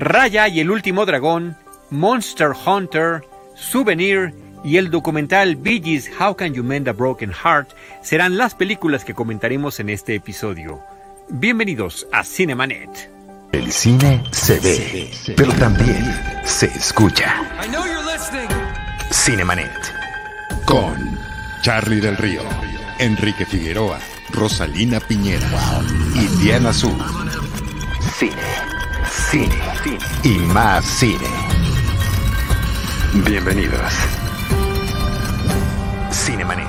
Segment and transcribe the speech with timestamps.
[0.00, 1.58] Raya y el último dragón,
[1.90, 3.22] Monster Hunter,
[3.54, 4.34] Souvenir
[4.64, 9.04] y el documental Bee Gees How Can You Mend a Broken Heart serán las películas
[9.04, 10.80] que comentaremos en este episodio.
[11.28, 13.10] Bienvenidos a Cinemanet.
[13.52, 16.02] El cine se ve, pero también
[16.44, 17.34] se escucha.
[19.12, 19.70] Cinemanet.
[20.64, 21.18] Con
[21.60, 22.42] Charlie del Río,
[22.98, 23.98] Enrique Figueroa,
[24.30, 25.46] Rosalina Piñera
[26.14, 26.96] y Diana Azul.
[28.16, 28.32] Cine,
[29.30, 29.54] cine,
[30.24, 31.28] y más cine.
[33.24, 33.92] Bienvenidos.
[36.10, 36.66] Cinemanet.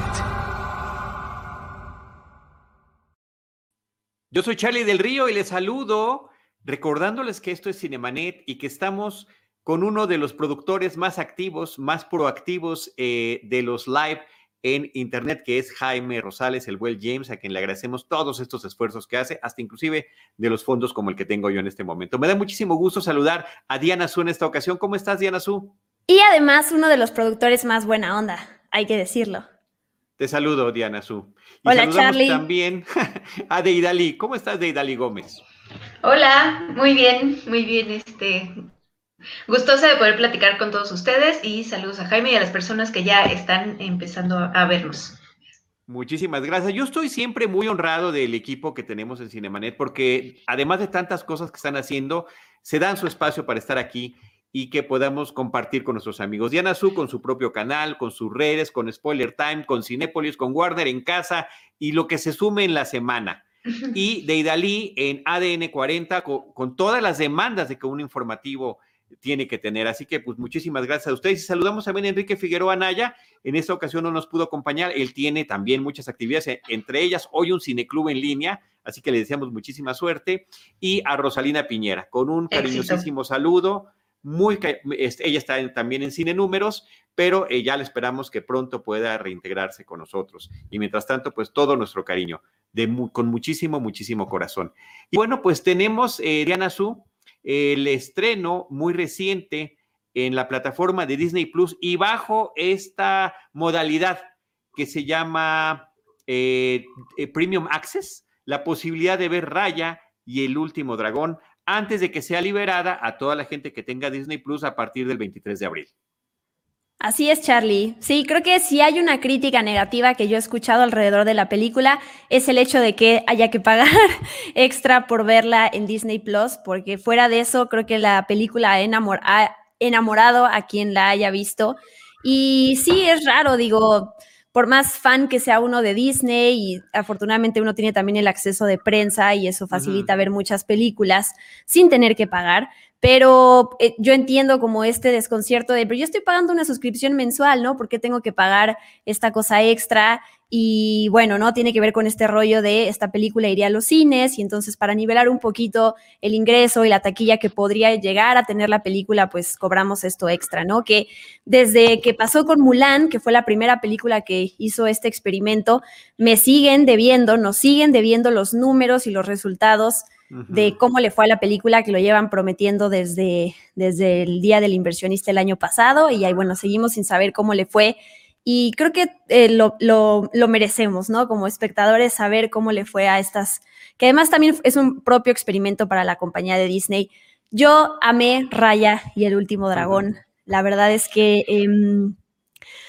[4.29, 6.29] Yo soy Charlie del Río y les saludo
[6.63, 9.27] recordándoles que esto es Cinemanet y que estamos
[9.63, 14.21] con uno de los productores más activos, más proactivos eh, de los live
[14.63, 18.63] en Internet, que es Jaime Rosales, el Well James, a quien le agradecemos todos estos
[18.65, 21.83] esfuerzos que hace, hasta inclusive de los fondos como el que tengo yo en este
[21.83, 22.19] momento.
[22.19, 24.77] Me da muchísimo gusto saludar a Diana Su en esta ocasión.
[24.77, 25.75] ¿Cómo estás, Diana Su?
[26.07, 29.45] Y además uno de los productores más buena onda, hay que decirlo.
[30.17, 31.33] Te saludo, Diana Su.
[31.63, 32.27] Y Hola, Charlie.
[32.27, 32.85] también
[33.49, 34.17] a Deidali.
[34.17, 35.41] ¿Cómo estás, Deidali Gómez?
[36.03, 37.91] Hola, muy bien, muy bien.
[37.91, 38.53] Este,
[39.47, 42.91] gustosa de poder platicar con todos ustedes y saludos a Jaime y a las personas
[42.91, 45.17] que ya están empezando a vernos.
[45.87, 46.73] Muchísimas gracias.
[46.73, 51.23] Yo estoy siempre muy honrado del equipo que tenemos en Cinemanet porque además de tantas
[51.23, 52.27] cosas que están haciendo,
[52.61, 54.15] se dan su espacio para estar aquí
[54.53, 56.51] y que podamos compartir con nuestros amigos.
[56.51, 60.53] Diana Su con su propio canal, con sus redes, con Spoiler Time, con Cinépolis, con
[60.53, 61.47] Warner en casa
[61.79, 63.43] y lo que se sume en la semana
[63.95, 68.79] y de Idalí en ADN 40 con, todas las demandas de que un informativo
[69.19, 69.87] tiene que tener.
[69.87, 71.43] Así que, pues, muchísimas gracias a ustedes.
[71.43, 73.15] Y saludamos también a Enrique Figueroa Naya.
[73.43, 74.91] En esta ocasión no nos pudo acompañar.
[74.95, 78.61] Él tiene también muchas actividades, e, entre ellas hoy un cineclub en línea.
[78.83, 80.47] Así que le deseamos muchísima suerte.
[80.79, 83.87] Y a Rosalina Piñera, con un cariñosísimo saludo.
[84.23, 89.17] Muy, ella está también en Cine Números, pero eh, ya le esperamos que pronto pueda
[89.17, 90.51] reintegrarse con nosotros.
[90.69, 92.41] Y mientras tanto, pues todo nuestro cariño
[93.11, 94.73] con muchísimo, muchísimo corazón.
[95.09, 97.03] Y bueno, pues tenemos, eh, Diana Su,
[97.43, 99.77] el estreno muy reciente
[100.13, 104.21] en la plataforma de Disney Plus y bajo esta modalidad
[104.75, 105.89] que se llama
[106.27, 106.85] eh,
[107.17, 112.21] eh, Premium Access, la posibilidad de ver Raya y el último dragón antes de que
[112.21, 115.65] sea liberada a toda la gente que tenga Disney Plus a partir del 23 de
[115.65, 115.87] abril.
[117.03, 117.95] Así es, Charlie.
[117.99, 121.49] Sí, creo que si hay una crítica negativa que yo he escuchado alrededor de la
[121.49, 123.87] película es el hecho de que haya que pagar
[124.53, 129.57] extra por verla en Disney Plus, porque fuera de eso creo que la película ha,
[129.79, 131.75] enamorado a quien la haya visto.
[132.23, 134.13] Y sí, es raro, digo,
[134.51, 138.65] por más fan que sea uno de Disney y afortunadamente uno tiene también el acceso
[138.65, 141.33] de prensa y eso facilita ver muchas películas
[141.65, 142.69] sin tener que pagar,
[143.01, 147.63] pero eh, yo entiendo como este desconcierto de, pero yo estoy pagando una suscripción mensual,
[147.63, 147.75] ¿no?
[147.75, 150.21] ¿Por qué tengo que pagar esta cosa extra?
[150.51, 151.51] Y bueno, ¿no?
[151.51, 154.77] Tiene que ver con este rollo de esta película iría a los cines y entonces
[154.77, 158.83] para nivelar un poquito el ingreso y la taquilla que podría llegar a tener la
[158.83, 160.83] película, pues cobramos esto extra, ¿no?
[160.83, 161.07] Que
[161.43, 165.81] desde que pasó con Mulan, que fue la primera película que hizo este experimento,
[166.17, 171.25] me siguen debiendo, nos siguen debiendo los números y los resultados de cómo le fue
[171.25, 175.57] a la película que lo llevan prometiendo desde, desde el día del inversionista el año
[175.57, 177.97] pasado y ahí, bueno, seguimos sin saber cómo le fue.
[178.45, 181.27] Y creo que eh, lo, lo, merecemos, ¿no?
[181.27, 183.61] Como espectadores, saber cómo le fue a estas,
[183.97, 187.11] que además también es un propio experimento para la compañía de Disney.
[187.51, 190.17] Yo amé Raya y el último dragón.
[190.45, 192.15] La verdad es que em,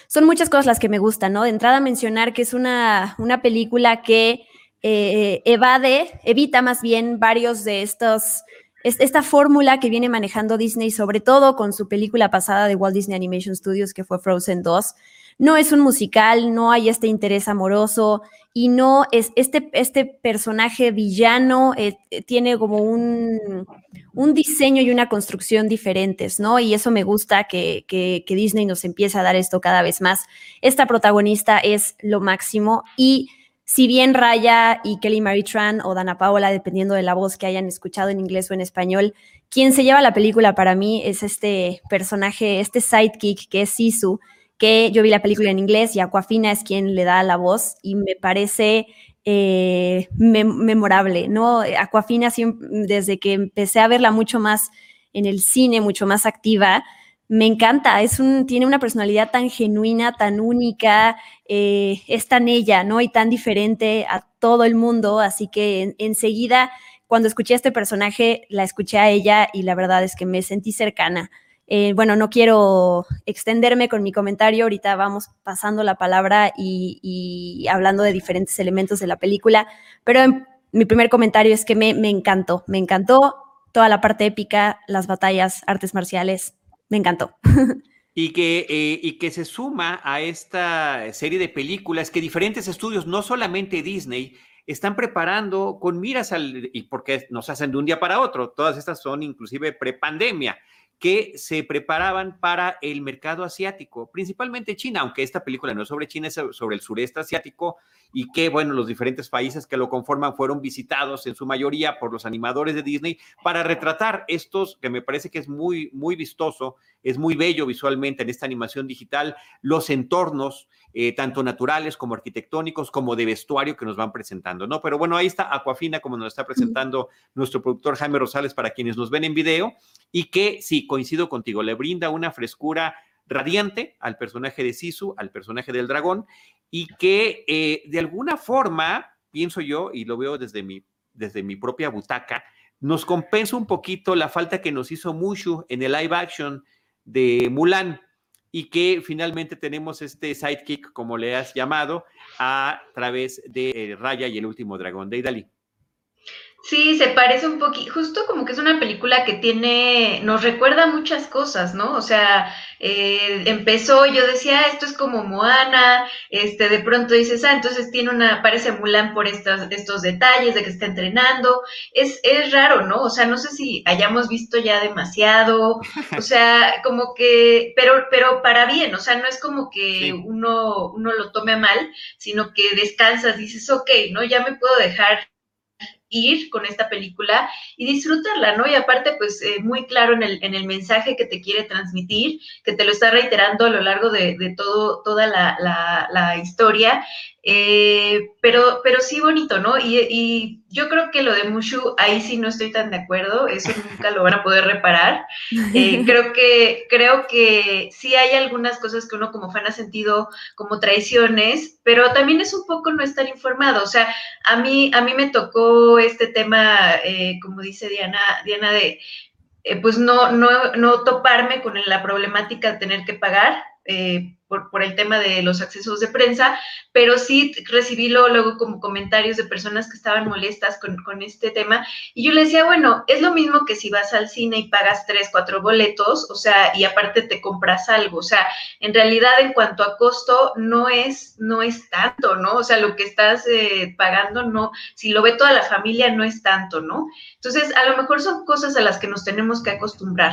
[0.06, 1.42] son muchas cosas las que me gustan, ¿no?
[1.42, 4.46] De entrada mencionar que es una, una película que
[4.82, 8.42] eh, evade, evita más bien varios de estos,
[8.82, 13.16] esta fórmula que viene manejando Disney, sobre todo con su película pasada de Walt Disney
[13.16, 14.94] Animation Studios, que fue Frozen 2.
[15.38, 18.22] No es un musical, no hay este interés amoroso
[18.54, 23.66] y no es este, este personaje villano eh, tiene como un,
[24.12, 26.58] un, diseño y una construcción diferentes, ¿no?
[26.58, 30.00] Y eso me gusta que, que, que Disney nos empiece a dar esto cada vez
[30.02, 30.26] más.
[30.60, 33.30] Esta protagonista es lo máximo y
[33.64, 37.46] si bien Raya y Kelly Marie Tran o Dana Paola, dependiendo de la voz que
[37.46, 39.14] hayan escuchado en inglés o en español,
[39.48, 44.20] quien se lleva la película para mí es este personaje, este sidekick que es Sisu,
[44.58, 47.76] que yo vi la película en inglés y Aquafina es quien le da la voz
[47.82, 48.86] y me parece
[49.24, 51.60] eh, memorable, ¿no?
[51.60, 54.70] Aquafina, desde que empecé a verla mucho más
[55.12, 56.84] en el cine, mucho más activa,
[57.32, 57.98] me encanta,
[58.46, 61.16] tiene una personalidad tan genuina, tan única,
[61.48, 63.00] eh, es tan ella, ¿no?
[63.00, 66.72] Y tan diferente a todo el mundo, así que enseguida,
[67.06, 70.42] cuando escuché a este personaje, la escuché a ella y la verdad es que me
[70.42, 71.30] sentí cercana.
[71.66, 78.02] Eh, bueno, no quiero extenderme con mi comentario, ahorita vamos pasando la palabra y, hablando
[78.02, 79.66] de diferentes elementos de la película,
[80.04, 80.20] pero
[80.70, 83.36] mi primer comentario es que me encantó, me encantó
[83.72, 86.56] toda la parte épica, las batallas, artes marciales,
[86.92, 87.36] me encantó.
[88.14, 93.06] Y que, eh, y que se suma a esta serie de películas que diferentes estudios,
[93.06, 94.36] no solamente Disney,
[94.66, 98.76] están preparando con miras al, y porque nos hacen de un día para otro, todas
[98.76, 100.58] estas son inclusive prepandemia,
[101.02, 106.06] que se preparaban para el mercado asiático, principalmente China, aunque esta película no es sobre
[106.06, 107.78] China, es sobre el sureste asiático
[108.12, 112.12] y que, bueno, los diferentes países que lo conforman fueron visitados en su mayoría por
[112.12, 116.76] los animadores de Disney para retratar estos, que me parece que es muy, muy vistoso,
[117.02, 122.90] es muy bello visualmente en esta animación digital, los entornos, eh, tanto naturales como arquitectónicos,
[122.90, 124.80] como de vestuario que nos van presentando, ¿no?
[124.82, 128.96] Pero bueno, ahí está Aquafina, como nos está presentando nuestro productor Jaime Rosales para quienes
[128.96, 129.72] nos ven en video,
[130.10, 132.94] y que sí, coincido contigo, le brinda una frescura
[133.26, 136.26] radiante al personaje de Sisu, al personaje del dragón,
[136.70, 140.84] y que eh, de alguna forma, pienso yo, y lo veo desde mi,
[141.14, 142.44] desde mi propia butaca,
[142.80, 146.64] nos compensa un poquito la falta que nos hizo Mushu en el live action
[147.04, 148.00] de Mulan
[148.52, 152.04] y que finalmente tenemos este sidekick, como le has llamado,
[152.38, 155.46] a través de eh, Raya y el último dragón de Idali.
[156.64, 160.86] Sí, se parece un poquito, justo como que es una película que tiene, nos recuerda
[160.86, 161.94] muchas cosas, ¿no?
[161.96, 167.42] O sea, eh, empezó, yo decía, ah, esto es como Moana, este, de pronto dices,
[167.42, 171.62] ah, entonces tiene una, parece Mulan por estos, estos detalles de que está entrenando,
[171.92, 173.02] es, es raro, ¿no?
[173.02, 175.80] O sea, no sé si hayamos visto ya demasiado,
[176.16, 180.92] o sea, como que, pero, pero para bien, o sea, no es como que uno,
[180.92, 184.22] uno lo tome mal, sino que descansas, dices, ok, ¿no?
[184.22, 185.31] Ya me puedo dejar
[186.12, 188.66] ir con esta película y disfrutarla, ¿no?
[188.66, 192.40] Y aparte, pues eh, muy claro en el, en el mensaje que te quiere transmitir,
[192.62, 196.36] que te lo está reiterando a lo largo de, de todo, toda la, la, la
[196.36, 197.04] historia
[197.44, 199.76] eh, pero, pero sí bonito, ¿no?
[199.78, 203.70] Y, yo creo que lo de Mushu, ahí sí no estoy tan de acuerdo, eso
[203.90, 205.26] nunca lo van a poder reparar.
[205.74, 210.28] Eh, creo, que, creo que sí hay algunas cosas que uno como fan ha sentido
[210.54, 213.82] como traiciones, pero también es un poco no estar informado.
[213.82, 218.72] O sea, a mí, a mí me tocó este tema, eh, como dice Diana, Diana
[218.72, 219.00] de
[219.80, 223.62] pues no, no, no toparme con la problemática de tener que pagar.
[223.84, 224.36] Eh,
[224.70, 226.58] por, el tema de los accesos de prensa,
[226.92, 232.24] pero sí recibí luego, como comentarios de personas que estaban molestas con, este tema y
[232.26, 235.28] yo les decía, bueno, es lo mismo que si vas al cine y pagas tres,
[235.30, 238.46] cuatro boletos, o sea, y aparte te compras algo, o sea,
[238.80, 242.54] en realidad en cuanto a costo no es, no es tanto, ¿no?
[242.54, 246.24] O sea, lo que estás eh, pagando no, si lo ve toda la familia no
[246.24, 247.06] es tanto, ¿no?
[247.34, 250.32] Entonces, a lo mejor son cosas a las que nos tenemos que acostumbrar.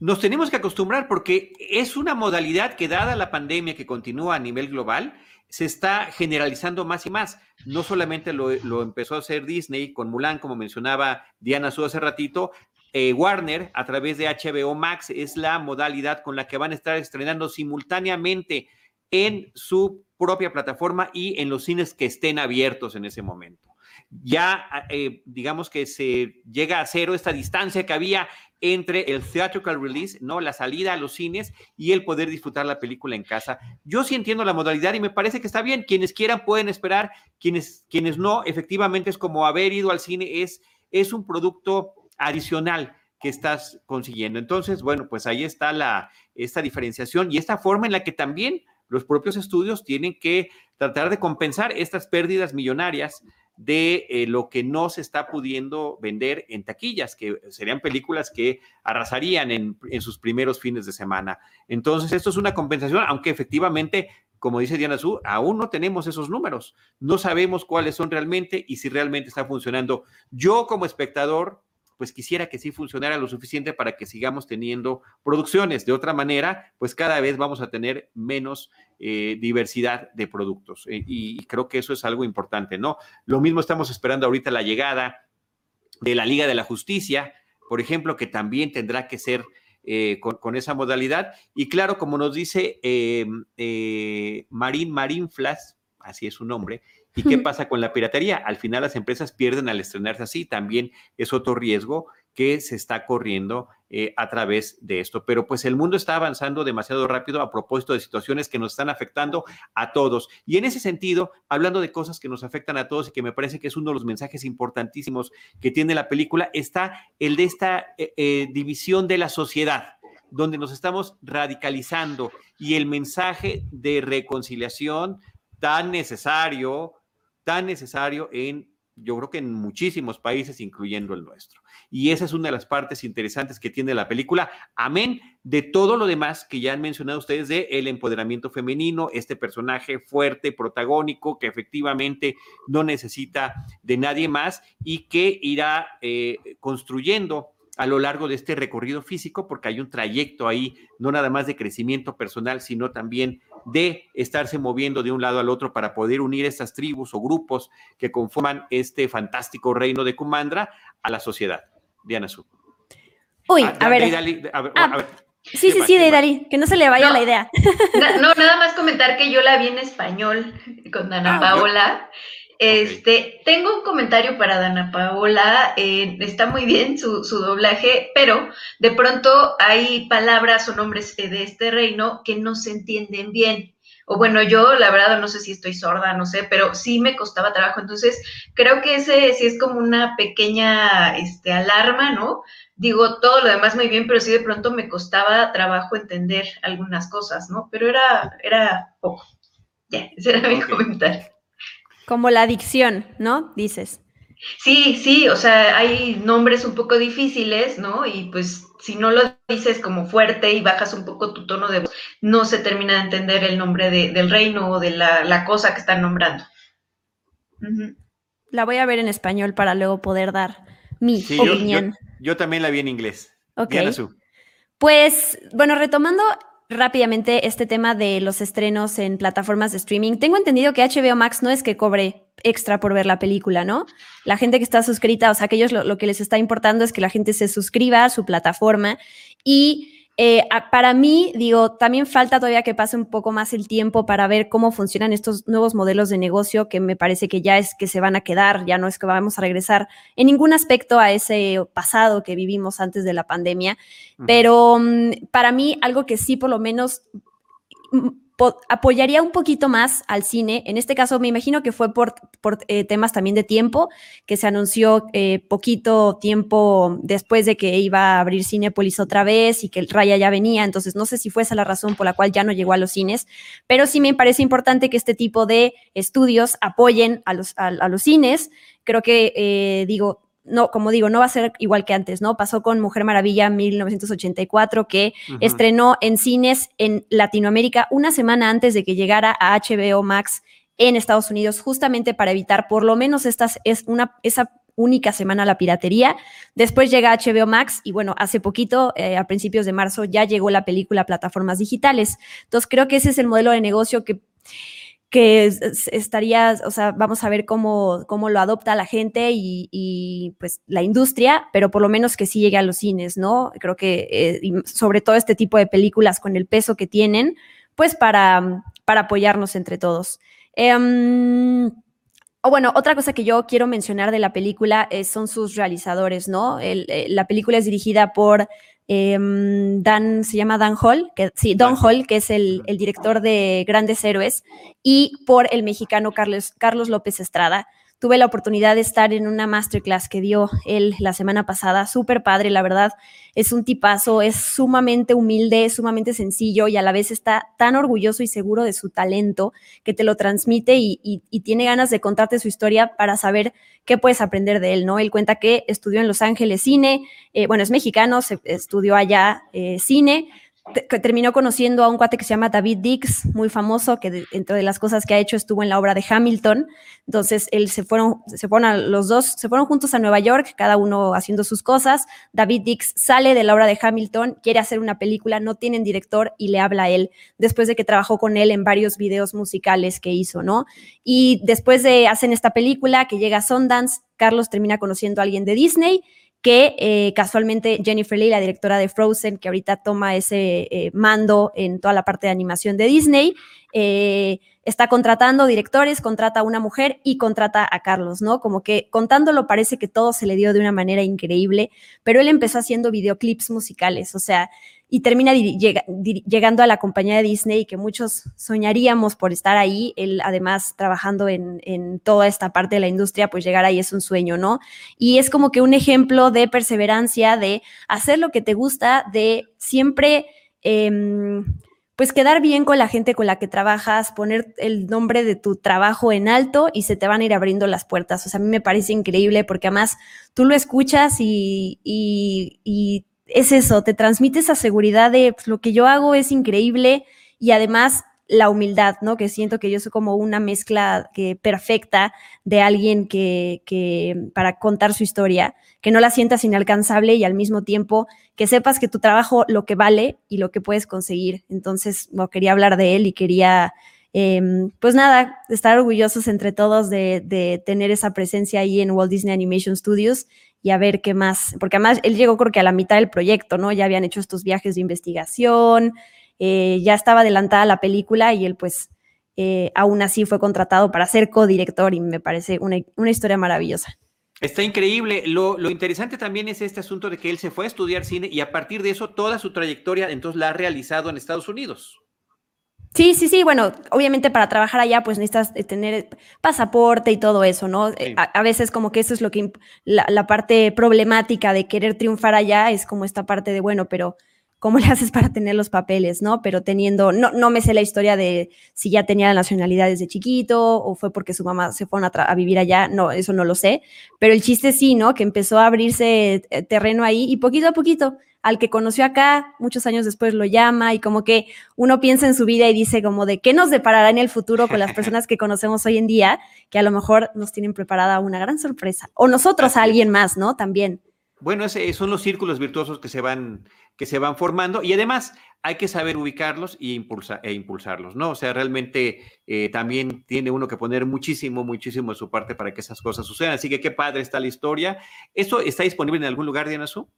[0.00, 4.38] Nos tenemos que acostumbrar porque es una modalidad que dada la pandemia que continúa a
[4.38, 5.18] nivel global,
[5.48, 7.38] se está generalizando más y más.
[7.64, 12.52] No solamente lo, empezó a hacer Disney con Mulan, como mencionaba Diana Su hace ratito,
[12.92, 16.74] eh, Warner a través de HBO Max es la modalidad con la que van a
[16.74, 18.68] estar estrenando simultáneamente
[19.10, 23.75] en su propia plataforma y en los cines que estén abiertos en ese momento.
[24.10, 28.28] Ya, eh, digamos que se llega a cero esta distancia que había
[28.60, 30.40] entre el theatrical release, ¿no?
[30.40, 33.58] La salida a los cines y el poder disfrutar la película en casa.
[33.84, 35.84] Yo sí entiendo la modalidad y me parece que está bien.
[35.86, 40.62] Quienes quieran pueden esperar, quienes, quienes no, efectivamente es como haber ido al cine, es,
[40.90, 44.38] es un producto adicional que estás consiguiendo.
[44.38, 48.62] Entonces, bueno, pues ahí está la, esta diferenciación y esta forma en la que también
[48.88, 53.22] los propios estudios tienen que tratar de compensar estas pérdidas millonarias
[53.56, 58.60] de eh, lo que no se está pudiendo vender en taquillas, que serían películas que
[58.84, 61.38] arrasarían en, sus primeros fines de semana.
[61.68, 64.08] Entonces, esto es una compensación, aunque efectivamente,
[64.38, 66.74] como dice Diana Su, aún no tenemos esos números.
[67.00, 70.04] No sabemos cuáles son realmente y si realmente está funcionando.
[70.30, 71.62] Yo como espectador
[71.96, 75.86] pues quisiera que sí funcionara lo suficiente para que sigamos teniendo producciones.
[75.86, 80.86] De otra manera, pues cada vez vamos a tener menos eh, diversidad de productos.
[80.86, 82.96] Eh, y creo que eso es algo importante, ¿no?
[83.24, 85.26] Lo mismo estamos esperando ahorita la llegada
[86.00, 87.34] de la Liga de la Justicia,
[87.68, 89.44] por ejemplo, que también tendrá que ser
[89.82, 91.34] eh, con, esa modalidad.
[91.54, 92.80] Y claro, como nos dice
[94.48, 96.82] Marín Marín Flas, así es su nombre,
[97.16, 98.36] ¿Y qué pasa con la piratería?
[98.36, 103.06] Al final las empresas pierden al estrenarse así, también es otro riesgo que se está
[103.06, 105.24] corriendo eh, a través de esto.
[105.24, 108.90] Pero pues el mundo está avanzando demasiado rápido a propósito de situaciones que nos están
[108.90, 110.28] afectando a todos.
[110.44, 113.32] Y en ese sentido, hablando de cosas que nos afectan a todos y que me
[113.32, 117.44] parece que es uno de los mensajes importantísimos que tiene la película, está el de
[117.44, 119.94] esta eh, eh, división de la sociedad
[120.30, 125.20] donde nos estamos radicalizando y el mensaje de reconciliación
[125.58, 126.94] tan necesario,
[127.44, 131.60] tan necesario en, yo creo que en muchísimos países, incluyendo el nuestro.
[131.90, 135.96] Y esa es una de las partes interesantes que tiene la película, amén de todo
[135.96, 141.38] lo demás que ya han mencionado ustedes de el empoderamiento femenino, este personaje fuerte, protagónico,
[141.38, 142.36] que efectivamente
[142.66, 148.54] no necesita de nadie más y que irá eh, construyendo a lo largo de este
[148.54, 153.42] recorrido físico, porque hay un trayecto ahí, no nada más de crecimiento personal, sino también
[153.66, 157.70] de estarse moviendo de un lado al otro para poder unir estas tribus o grupos
[157.98, 160.70] que conforman este fantástico reino de Kumandra
[161.02, 161.64] a la sociedad.
[162.04, 162.46] Diana Su.
[163.48, 164.14] Uy, ah, a, ver.
[164.52, 165.04] a, ver, ah,
[165.42, 167.48] Sí, sí, sí, de que no se le vaya la idea.
[168.20, 170.54] No, nada más comentar que yo la vi en español
[170.92, 172.10] con Dana ah, Paola.
[172.58, 178.48] Este, tengo un comentario para Dana Paola, eh, está muy bien su, su, doblaje, pero
[178.78, 183.76] de pronto hay palabras o nombres de este reino que no se entienden bien.
[184.08, 187.16] O bueno, yo la verdad no sé si estoy sorda, no sé, pero sí me
[187.16, 187.80] costaba trabajo.
[187.80, 188.22] Entonces,
[188.54, 192.42] creo que ese sí es como una pequeña este, alarma, ¿no?
[192.76, 197.10] Digo, todo lo demás muy bien, pero sí de pronto me costaba trabajo entender algunas
[197.10, 197.68] cosas, ¿no?
[197.72, 199.24] Pero era, era poco.
[199.88, 201.35] Ya, ese era mi comentario.
[202.06, 203.52] Como la adicción, ¿no?
[203.56, 204.00] Dices.
[204.62, 208.06] Sí, sí, o sea, hay nombres un poco difíciles, ¿no?
[208.06, 211.80] Y pues si no lo dices como fuerte y bajas un poco tu tono de
[211.80, 215.80] voz, no se termina de entender el nombre del reino o de la, cosa que
[215.80, 216.44] están nombrando.
[218.50, 220.64] La voy a ver en español para luego poder dar
[221.00, 221.94] mi opinión.
[222.20, 223.32] Yo, también la vi en inglés.
[223.56, 223.74] Ok.
[224.78, 226.22] Pues, bueno, retomando
[226.68, 230.18] rápidamente este tema de los estrenos en plataformas de streaming.
[230.18, 233.86] Tengo entendido que HBO Max no es que cobre extra por ver la película, ¿no?
[234.24, 236.92] La gente que está suscrita, o sea, que ellos lo, que les está importando es
[236.92, 238.98] que la gente se suscriba a su plataforma
[239.44, 244.06] y eh, para mí, digo, también falta todavía que pase un poco más el tiempo
[244.06, 247.74] para ver cómo funcionan estos nuevos modelos de negocio que me parece que ya es
[247.78, 250.98] que se van a quedar, ya no es que vamos a regresar en ningún aspecto
[250.98, 253.76] a ese pasado que vivimos antes de la pandemia.
[254.26, 257.02] Pero mm, para mí, algo que sí por lo menos
[257.92, 258.08] mm,
[258.68, 260.62] apoyaría un poquito más al cine.
[260.66, 262.14] En este caso, me imagino que fue por,
[262.68, 263.88] eh, temas también de tiempo,
[264.26, 269.64] que se anunció eh, poquito tiempo después de que iba a abrir Cinepolis otra vez
[269.64, 270.64] y que el Raya ya venía.
[270.64, 272.76] Entonces, no sé si fue esa la razón por la cual ya no llegó a
[272.76, 273.26] los cines,
[273.66, 278.02] pero sí me parece importante que este tipo de estudios apoyen a los, a los
[278.02, 278.50] cines.
[278.84, 282.36] Creo que, eh, digo, no, como digo, no va a ser igual que antes, ¿no?
[282.36, 288.84] Pasó con Mujer Maravilla 1984, que estrenó en cines en Latinoamérica una semana antes de
[288.84, 290.42] que llegara a HBO Max
[290.78, 295.44] en Estados Unidos, justamente para evitar por lo menos estas, es una, esa única semana
[295.44, 296.16] la piratería.
[296.54, 300.50] Después llega HBO Max y bueno, hace poquito, eh, a principios de marzo, ya llegó
[300.50, 302.18] la película a plataformas digitales.
[302.44, 304.20] Entonces creo que ese es el modelo de negocio que
[305.10, 310.60] que estaría, o sea, vamos a ver cómo, cómo lo adopta la gente y, pues
[310.66, 313.52] la industria, pero por lo menos que sí llegue a los cines, ¿no?
[313.60, 317.36] Creo que eh, sobre todo este tipo de películas con el peso que tienen,
[317.76, 320.18] pues para, para apoyarnos entre todos.
[320.54, 321.70] Em,
[322.40, 326.58] o bueno, otra cosa que yo quiero mencionar de la película son sus realizadores, ¿no?
[326.60, 328.48] Eh, la película es dirigida por
[328.88, 333.64] Em, Dan, se llama Dan Hall, que, sí, Don Hall, que es el, director de
[333.66, 334.44] Grandes Héroes,
[334.82, 337.66] y por el mexicano Carlos, Carlos López Estrada.
[337.98, 342.22] Tuve la oportunidad de estar en una masterclass que dio él la semana pasada, súper
[342.22, 342.92] padre, la verdad,
[343.34, 348.22] es un tipazo, es sumamente humilde, sumamente sencillo y a la vez está tan orgulloso
[348.22, 352.48] y seguro de su talento que te lo transmite y, tiene ganas de contarte su
[352.48, 354.98] historia para saber qué puedes aprender de él, ¿no?
[354.98, 359.78] Él cuenta que estudió en Los Ángeles cine, eh, bueno, es mexicano, estudió allá eh,
[359.78, 360.28] cine,
[361.00, 364.62] terminó conociendo a un cuate que se llama David Dix, muy famoso, que entre de
[364.62, 366.66] las cosas que ha hecho estuvo en la obra de Hamilton.
[367.06, 370.54] Entonces, él se fueron, se fueron a, los dos, se fueron juntos a Nueva York,
[370.56, 372.06] cada uno haciendo sus cosas.
[372.32, 376.34] David Dix sale de la obra de Hamilton, quiere hacer una película, no tienen director
[376.36, 380.00] y le habla a él, después de que trabajó con él en varios videos musicales
[380.00, 380.66] que hizo, ¿no?
[381.04, 385.44] Y después de hacer esta película que llega a Sundance, Carlos termina conociendo a alguien
[385.44, 386.02] de Disney
[386.42, 391.52] que eh, casualmente Jennifer Lee, la directora de Frozen, que ahorita toma ese eh, mando
[391.56, 393.34] en toda la parte de animación de Disney,
[393.72, 398.40] eh, está contratando directores, contrata a una mujer y contrata a Carlos, ¿no?
[398.40, 401.70] Como que contándolo parece que todo se le dio de una manera increíble,
[402.02, 404.50] pero él empezó haciendo videoclips musicales, o sea,
[404.88, 409.92] y termina llegando a la compañía de Disney que muchos soñaríamos por estar ahí.
[409.96, 414.00] Él además trabajando en, toda esta parte de la industria, pues llegar ahí es un
[414.00, 414.60] sueño, ¿no?
[414.96, 419.48] Y es como que un ejemplo de perseverancia, de hacer lo que te gusta, de
[419.58, 420.26] siempre...
[420.62, 421.44] Em,
[421.96, 425.56] pues quedar bien con la gente con la que trabajas, poner el nombre de tu
[425.56, 428.26] trabajo en alto y se te van a ir abriendo las puertas.
[428.26, 429.96] O sea, a mí me parece increíble porque además
[430.34, 431.80] tú lo escuchas y
[433.26, 437.04] es eso, te transmite esa seguridad de pues, lo que yo hago es increíble
[437.38, 439.16] y además la humildad, ¿no?
[439.16, 442.12] Que siento que yo soy como una mezcla que, perfecta
[442.44, 447.62] de alguien que, para contar su historia, que no la sientas inalcanzable y al mismo
[447.62, 451.44] tiempo que sepas que tu trabajo lo que vale y lo que puedes conseguir.
[451.48, 453.74] Entonces, no, quería hablar de él y quería,
[454.12, 459.10] em, pues nada, estar orgullosos entre todos de, de tener esa presencia ahí en Walt
[459.10, 460.26] Disney Animation Studios
[460.66, 463.08] y a ver qué más, porque además él llegó creo que a la mitad del
[463.08, 463.70] proyecto, ¿no?
[463.70, 465.92] Ya habían hecho estos viajes de investigación,
[466.40, 468.90] eh, ya estaba adelantada la película y él pues
[469.36, 473.96] eh, aún así fue contratado para ser codirector y me parece una, historia maravillosa.
[474.40, 475.22] Está increíble.
[475.28, 478.28] Lo, lo, interesante también es este asunto de que él se fue a estudiar cine
[478.28, 482.00] y a partir de eso toda su trayectoria entonces la ha realizado en Estados Unidos.
[482.96, 483.44] Sí, sí, sí.
[483.44, 486.08] Bueno, obviamente para trabajar allá, pues necesitas eh, tener
[486.40, 487.92] pasaporte y todo eso, ¿no?
[488.16, 489.52] A, veces como que eso es lo que
[489.84, 494.16] la, parte problemática de querer triunfar allá es como esta parte de, bueno, pero
[494.58, 496.40] ¿cómo le haces para tener los papeles, no?
[496.40, 500.08] Pero teniendo, no, no me sé la historia de si ya tenía la nacionalidad desde
[500.08, 503.44] chiquito o fue porque su mamá se fue a, a vivir allá, no, eso no
[503.44, 503.82] lo sé.
[504.18, 505.12] Pero el chiste sí, ¿no?
[505.12, 509.56] Que empezó a abrirse eh, terreno ahí y poquito a poquito al que conoció acá,
[509.58, 513.02] muchos años después lo llama y como que uno piensa en su vida y dice
[513.02, 516.06] como de qué nos deparará en el futuro con las personas que conocemos hoy en
[516.06, 516.38] día,
[516.70, 519.10] que a lo mejor nos tienen preparada una gran sorpresa.
[519.14, 520.54] O nosotros a alguien más, ¿no?
[520.54, 521.00] También.
[521.40, 525.32] Bueno, ese, son los círculos virtuosos que se van, que se van formando y además
[525.66, 528.30] hay que saber ubicarlos y impulsa, e impulsarlos, ¿no?
[528.30, 532.72] O sea, realmente eh, también tiene uno que poner muchísimo, muchísimo de su parte para
[532.72, 533.54] que esas cosas sucedan.
[533.54, 534.98] Así que qué padre está la historia.
[535.34, 537.08] ¿Esto está disponible en algún lugar, Diana Su?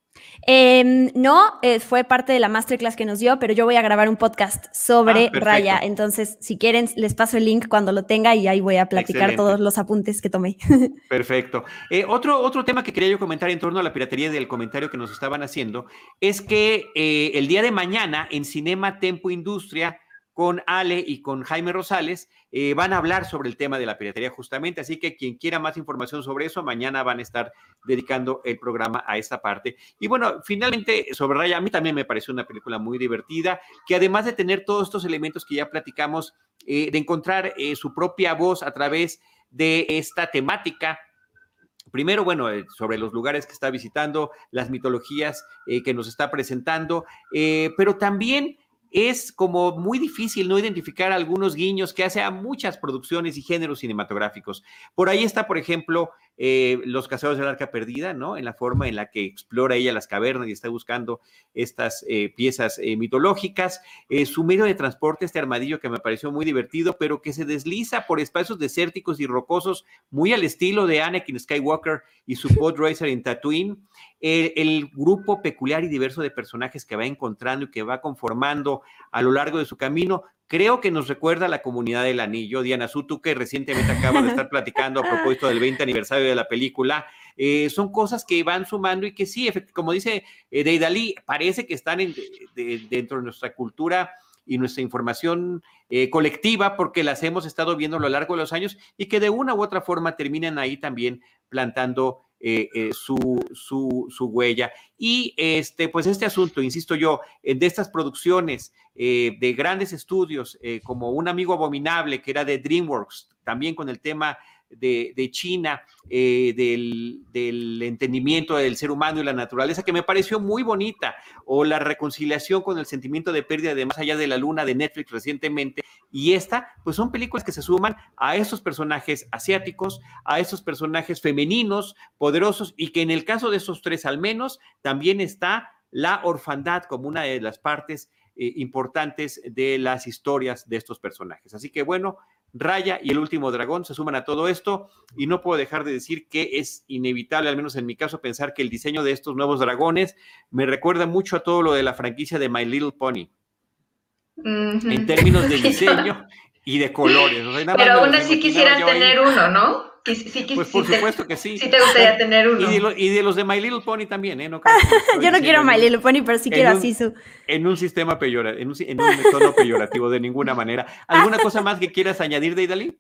[0.47, 3.83] Em, no, eh, fue parte de la masterclass que nos dio, pero yo voy a
[3.83, 5.79] grabar un podcast sobre ah, Raya.
[5.83, 9.37] Entonces, si quieren, les paso el link cuando lo tenga y ahí voy a platicar
[9.37, 10.57] todos los apuntes que tomé.
[11.11, 11.65] Perfecto.
[11.91, 14.91] Eh, otro, otro tema que quería yo comentar en torno a la piratería del comentario
[14.91, 15.85] que nos estaban haciendo
[16.21, 19.99] es que el día de mañana en Cinema Tempo Industria
[20.39, 23.99] con Ale y con Jaime Rosales, eh, van a hablar sobre el tema de la
[23.99, 27.53] piratería justamente, así que quien quiera más información sobre eso, mañana van a estar
[27.85, 29.75] dedicando el programa a esta parte.
[29.99, 33.97] Y bueno, finalmente, sobre Raya, a mí también me pareció una película muy divertida, que
[33.97, 36.33] además de tener todos estos elementos que ya platicamos,
[36.65, 41.01] eh, de encontrar eh, su propia voz a través de esta temática,
[41.91, 46.31] Primero, bueno, eh, sobre los lugares que está visitando, las mitologías eh, que nos está
[46.31, 48.57] presentando, eh, pero también
[48.91, 53.81] es como muy difícil no identificar algunos guiños que hace a muchas producciones y géneros
[53.81, 54.65] cinematográficos.
[54.95, 58.37] Por ahí está, por ejemplo, eh, Los Cazadores del Arca Perdida, ¿no?
[58.37, 61.21] En la forma en la que explora ella las cavernas y está buscando
[61.53, 63.83] estas eh, piezas eh, mitológicas.
[64.25, 68.07] su medio de transporte, este armadillo que me pareció muy divertido, pero que se desliza
[68.07, 73.09] por espacios desérticos y rocosos, muy al estilo de Anakin Skywalker y su Pod Racer
[73.09, 73.77] en Tatooine
[74.21, 79.23] el, grupo peculiar y diverso de personajes que va encontrando y que va conformando a
[79.23, 82.63] lo largo de su camino, creo que nos recuerda a la comunidad del anillo.
[82.63, 86.49] Diana Sutu, que recientemente acaba de estar platicando a propósito del 20 aniversario de la
[86.49, 87.07] película,
[87.37, 91.75] eh, son cosas que van sumando y que sí, como dice eh, Deidali, parece que
[91.75, 91.99] están
[92.55, 94.11] dentro de nuestra cultura
[94.45, 98.53] y nuestra información eh, colectiva porque las hemos estado viendo a lo largo de los
[98.53, 103.45] años y que de una u otra forma terminan ahí también plantando eh, eh, su,
[103.55, 104.73] su, huella.
[104.97, 111.29] Y este, pues este asunto, insisto yo, de estas producciones de grandes estudios, como Un
[111.29, 114.37] amigo abominable, que era de DreamWorks, también con el tema
[114.71, 120.63] de, China, eh, del, entendimiento del ser humano y la naturaleza, que me pareció muy
[120.63, 124.65] bonita, o la reconciliación con el sentimiento de pérdida de más allá de la luna
[124.65, 130.01] de Netflix recientemente, y esta, pues son películas que se suman a esos personajes asiáticos,
[130.25, 134.59] a esos personajes femeninos, poderosos, y que en el caso de esos tres al menos,
[134.83, 140.77] también está la orfandad como una de las partes eh, importantes de las historias de
[140.77, 141.55] estos personajes.
[141.55, 142.19] Así que bueno,
[142.59, 145.93] Raya y el último dragón se suman a todo esto y no puedo dejar de
[145.93, 149.37] decir que es inevitable, al menos en mi caso, pensar que el diseño de estos
[149.37, 150.17] nuevos dragones
[150.51, 153.29] me recuerda mucho a todo lo de la franquicia de My Little Pony.
[154.45, 156.27] En términos de diseño
[156.65, 157.47] y de colores.
[157.77, 159.88] Pero aún así quisieran tener uno, ¿no?
[160.55, 161.59] Pues por supuesto que sí.
[161.59, 162.71] Sí te gustaría tener uno.
[162.97, 164.49] Y de, los de My Little Pony también, ¿eh?
[164.49, 164.61] No
[165.23, 167.15] Yo no quiero My Little Pony, pero sí quiero a Sisu.
[167.47, 170.87] En un sistema peyorativo, en un, en un tono peyorativo, de ninguna manera.
[171.07, 172.99] ¿Alguna cosa más que quieras añadir, Deidali?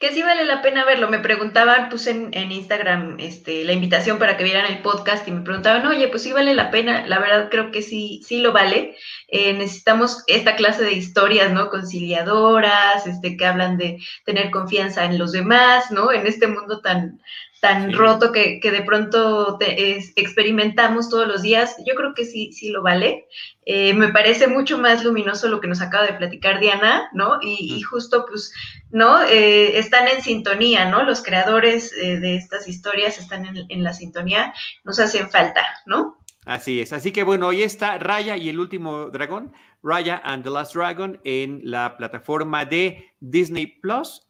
[0.00, 1.08] Que sí vale la pena verlo.
[1.08, 5.42] Me preguntaban, puse en, Instagram este, la invitación para que vieran el podcast y me
[5.42, 7.06] preguntaban, oye, pues sí vale la pena.
[7.06, 8.96] La verdad creo que sí, sí lo vale.
[9.28, 11.70] Eh, necesitamos esta clase de historias, ¿no?
[11.70, 16.12] Conciliadoras, este, que hablan de tener confianza en los demás, ¿no?
[16.12, 17.20] En este mundo tan,
[17.64, 22.82] tan roto que, de pronto experimentamos todos los días, yo creo que sí, sí lo
[22.82, 23.26] vale.
[23.64, 27.38] Eh, me parece mucho más luminoso lo que nos acaba de platicar Diana, ¿no?
[27.40, 28.52] Y, justo, pues,
[28.90, 29.22] ¿no?
[29.22, 31.04] Eh, están en sintonía, ¿no?
[31.04, 34.52] Los creadores eh, de estas historias están en, en, la sintonía,
[34.84, 36.18] nos hacen falta, ¿no?
[36.44, 40.50] Así es, así que bueno, hoy está Raya y el último dragón, Raya and the
[40.50, 44.23] Last Dragon en la plataforma de Disney Plus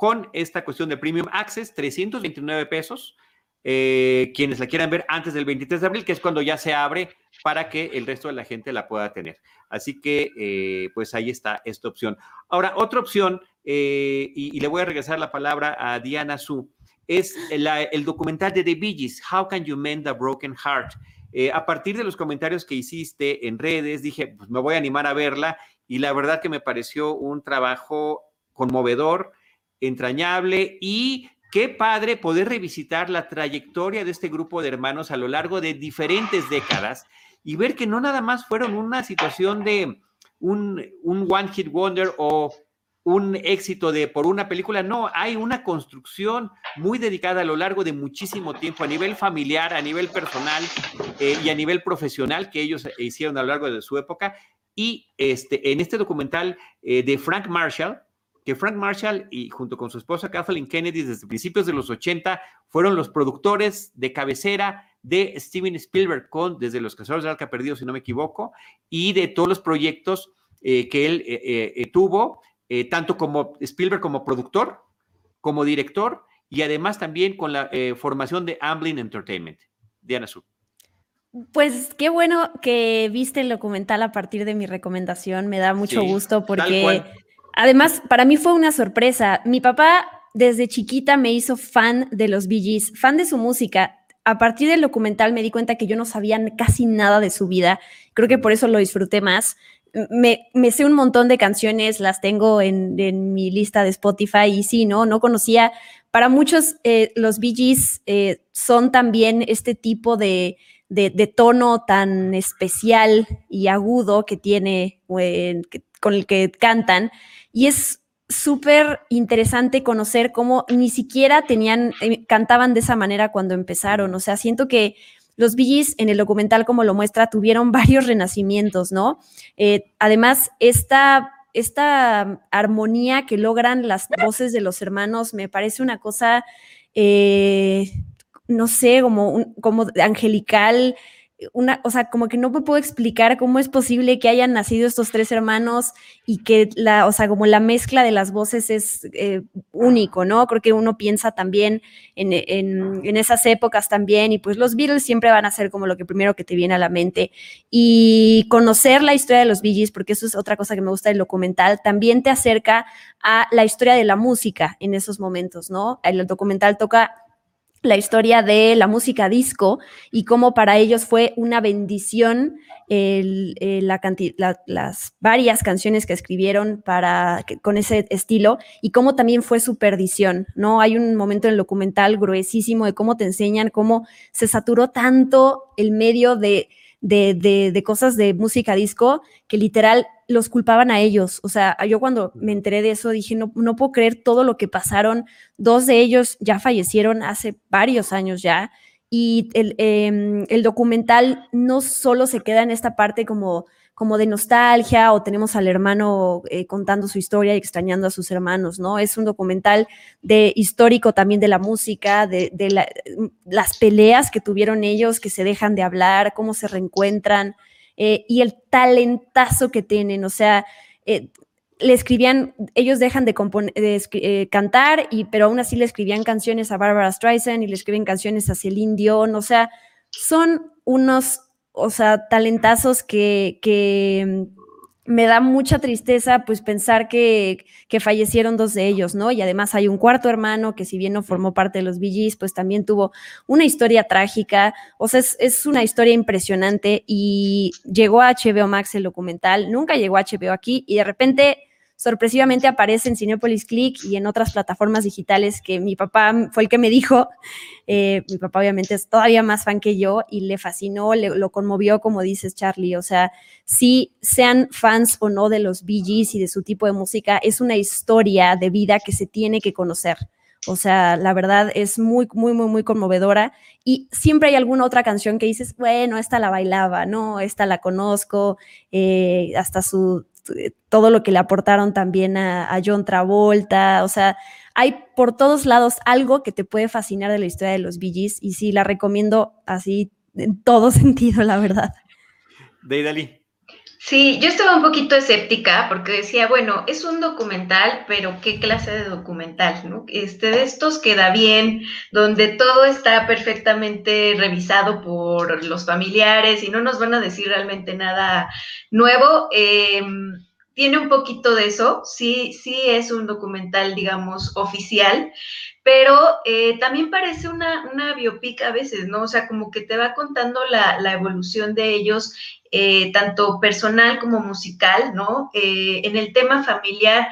[0.00, 3.18] con esta cuestión de Premium Access, 329 pesos.
[3.62, 6.72] Eh, quienes la quieran ver antes del 23 de abril, que es cuando ya se
[6.72, 7.10] abre
[7.44, 9.36] para que el resto de la gente la pueda tener.
[9.68, 12.16] Así que, eh, pues ahí está esta opción.
[12.48, 16.72] Ahora, otra opción, eh, y, le voy a regresar la palabra a Diana Su,
[17.06, 20.94] es el documental de The Bee How Can You Mend a Broken Heart?
[21.52, 25.06] a partir de los comentarios que hiciste en redes, dije, pues me voy a animar
[25.06, 29.32] a verla y la verdad que me pareció un trabajo conmovedor,
[29.80, 35.28] entrañable y qué padre poder revisitar la trayectoria de este grupo de hermanos a lo
[35.28, 37.06] largo de diferentes décadas
[37.42, 40.00] y ver que no nada más fueron una situación de
[40.38, 42.52] un, un one hit wonder o
[43.02, 47.82] un éxito de por una película, no, hay una construcción muy dedicada a lo largo
[47.82, 50.62] de muchísimo tiempo a nivel familiar, a nivel personal
[51.18, 54.34] eh, y a nivel profesional que ellos hicieron a lo largo de su época.
[54.74, 58.00] Y este, en este documental eh, de Frank Marshall,
[58.44, 62.40] que Frank Marshall y junto con su esposa Kathleen Kennedy desde principios de los 80
[62.68, 67.76] fueron los productores de cabecera de Steven Spielberg con desde Los Cazadores de Arca Perdido,
[67.76, 68.52] si no me equivoco,
[68.88, 72.42] y de todos los proyectos eh, que él eh, eh, tuvo,
[72.88, 74.84] tanto como Spielberg como productor,
[75.40, 79.58] como director, y además también con la formación de Amblin Entertainment.
[80.00, 80.44] Diana Su.
[81.52, 85.48] Pues qué bueno que viste el documental a partir de mi recomendación.
[85.48, 87.02] Me da mucho gusto porque
[87.54, 89.42] Además, para mí fue una sorpresa.
[89.44, 93.96] Mi papá desde chiquita me hizo fan de los Bee fan de su música.
[94.24, 97.48] A partir del documental me di cuenta que yo no sabía casi nada de su
[97.48, 97.80] vida.
[98.14, 99.56] Creo que por eso lo disfruté más.
[100.10, 102.94] Me, sé un montón de canciones, las tengo en,
[103.32, 105.04] mi lista de Spotify y sí, ¿no?
[105.04, 105.72] No conocía.
[106.12, 110.58] Para muchos, eh, los Bee Gees eh, son también este tipo de,
[111.34, 115.62] tono tan especial y agudo que tiene, eh,
[116.00, 117.10] con el que cantan.
[117.52, 123.54] Y es súper interesante conocer cómo ni siquiera tenían, eh, cantaban de esa manera cuando
[123.54, 124.14] empezaron.
[124.14, 124.94] O sea, siento que
[125.36, 129.18] los Billys en el documental, como lo muestra, tuvieron varios renacimientos, ¿no?
[129.56, 135.98] Eh, además, esta, esta armonía que logran las voces de los hermanos me parece una
[135.98, 136.44] cosa,
[136.94, 137.90] eh,
[138.46, 140.94] no sé, como, como angelical,
[141.52, 144.86] una, o sea, como que no me puedo explicar cómo es posible que hayan nacido
[144.86, 145.92] estos tres hermanos
[146.26, 150.46] y que la, o sea, como la mezcla de las voces es eh, único, ¿no?
[150.46, 151.82] Creo que uno piensa también
[152.14, 155.96] en, en, esas épocas también y pues los Beatles siempre van a ser como lo
[155.96, 157.32] que primero que te viene a la mente
[157.70, 160.90] y conocer la historia de los Bee Gees, porque eso es otra cosa que me
[160.90, 162.86] gusta del documental, también te acerca
[163.22, 166.00] a la historia de la música en esos momentos, ¿no?
[166.02, 167.19] El documental toca
[167.82, 169.78] la historia de la música disco
[170.10, 172.56] y cómo para ellos fue una bendición
[174.66, 180.48] las varias canciones que escribieron para, con ese estilo y cómo también fue su perdición,
[180.56, 180.80] ¿no?
[180.80, 185.62] Hay un momento en el documental gruesísimo de cómo te enseñan cómo se saturó tanto
[185.76, 186.68] el medio de
[187.00, 191.40] de, de, cosas de música disco que literal los culpaban a ellos.
[191.42, 194.56] O sea, yo cuando me enteré de eso dije, no, no puedo creer todo lo
[194.56, 195.24] que pasaron.
[195.56, 198.70] Dos de ellos ya fallecieron hace varios años ya.
[199.08, 203.66] Y el, em, el documental no solo se queda en esta parte como
[204.00, 208.30] como de nostalgia o tenemos al hermano eh, contando su historia y extrañando a sus
[208.30, 208.98] hermanos, ¿no?
[208.98, 209.88] Es un documental
[210.22, 212.50] de histórico también de la música, de,
[213.44, 217.56] las peleas que tuvieron ellos, que se dejan de hablar, cómo se reencuentran
[217.98, 220.64] eh, y el talentazo que tienen, o sea,
[221.04, 221.28] eh,
[221.78, 223.34] le escribían, ellos dejan de,
[224.14, 228.48] eh, cantar, pero aún así le escribían canciones a Barbara Streisand y le escriben canciones
[228.48, 229.68] a Celine Dion, o sea,
[230.08, 231.42] son unos,
[231.80, 234.46] o sea, talentazos que, que
[235.06, 239.32] me da mucha tristeza pues pensar que, que, fallecieron dos de ellos, ¿no?
[239.32, 242.36] Y además hay un cuarto hermano que si bien no formó parte de los VGs,
[242.36, 243.12] pues también tuvo
[243.46, 248.94] una historia trágica, o sea, es, es, una historia impresionante y llegó a HBO Max
[248.94, 251.69] el documental, nunca llegó a HBO aquí y de repente
[252.00, 256.68] sorpresivamente aparece en Cinepolis Click y en otras plataformas digitales que mi papá fue el
[256.70, 257.28] que me dijo.
[257.86, 261.50] Eh, mi papá obviamente es todavía más fan que yo y le fascinó, le, lo
[261.50, 262.96] conmovió, como dices Charlie.
[262.96, 263.32] O sea,
[263.66, 267.60] si sean fans o no de los Bee y de su tipo de música, es
[267.60, 270.16] una historia de vida que se tiene que conocer.
[270.66, 273.52] O sea, la verdad es muy, muy, muy, muy conmovedora.
[273.82, 277.78] Y siempre hay alguna otra canción que dices, bueno, esta la bailaba, no, esta la
[277.78, 278.58] conozco,
[278.92, 280.26] eh, hasta su
[280.88, 284.36] todo lo que le aportaron también a, John Travolta, o sea,
[284.74, 288.12] hay por todos lados algo que te puede fascinar de la historia de los Bee
[288.14, 291.92] y sí, la recomiendo así en todo sentido, la verdad.
[292.82, 293.39] Deidali.
[294.02, 298.92] Sí, yo estaba un poquito escéptica porque decía, bueno, es un documental, pero ¿qué clase
[298.92, 299.88] de documental?
[299.90, 300.04] ¿no?
[300.08, 306.80] Este, de estos queda bien, donde todo está perfectamente revisado por los familiares y no
[306.80, 308.48] nos van a decir realmente nada
[308.90, 309.48] nuevo.
[309.52, 315.30] Em, tiene un poquito de eso, sí, sí es un documental, digamos, oficial,
[315.82, 319.22] pero eh, también parece una, una, biopic a veces, ¿no?
[319.24, 322.32] O sea, como que te va contando la, la evolución de ellos,
[322.70, 325.50] eh, tanto personal como musical, ¿no?
[325.54, 327.28] Eh, en el tema familiar,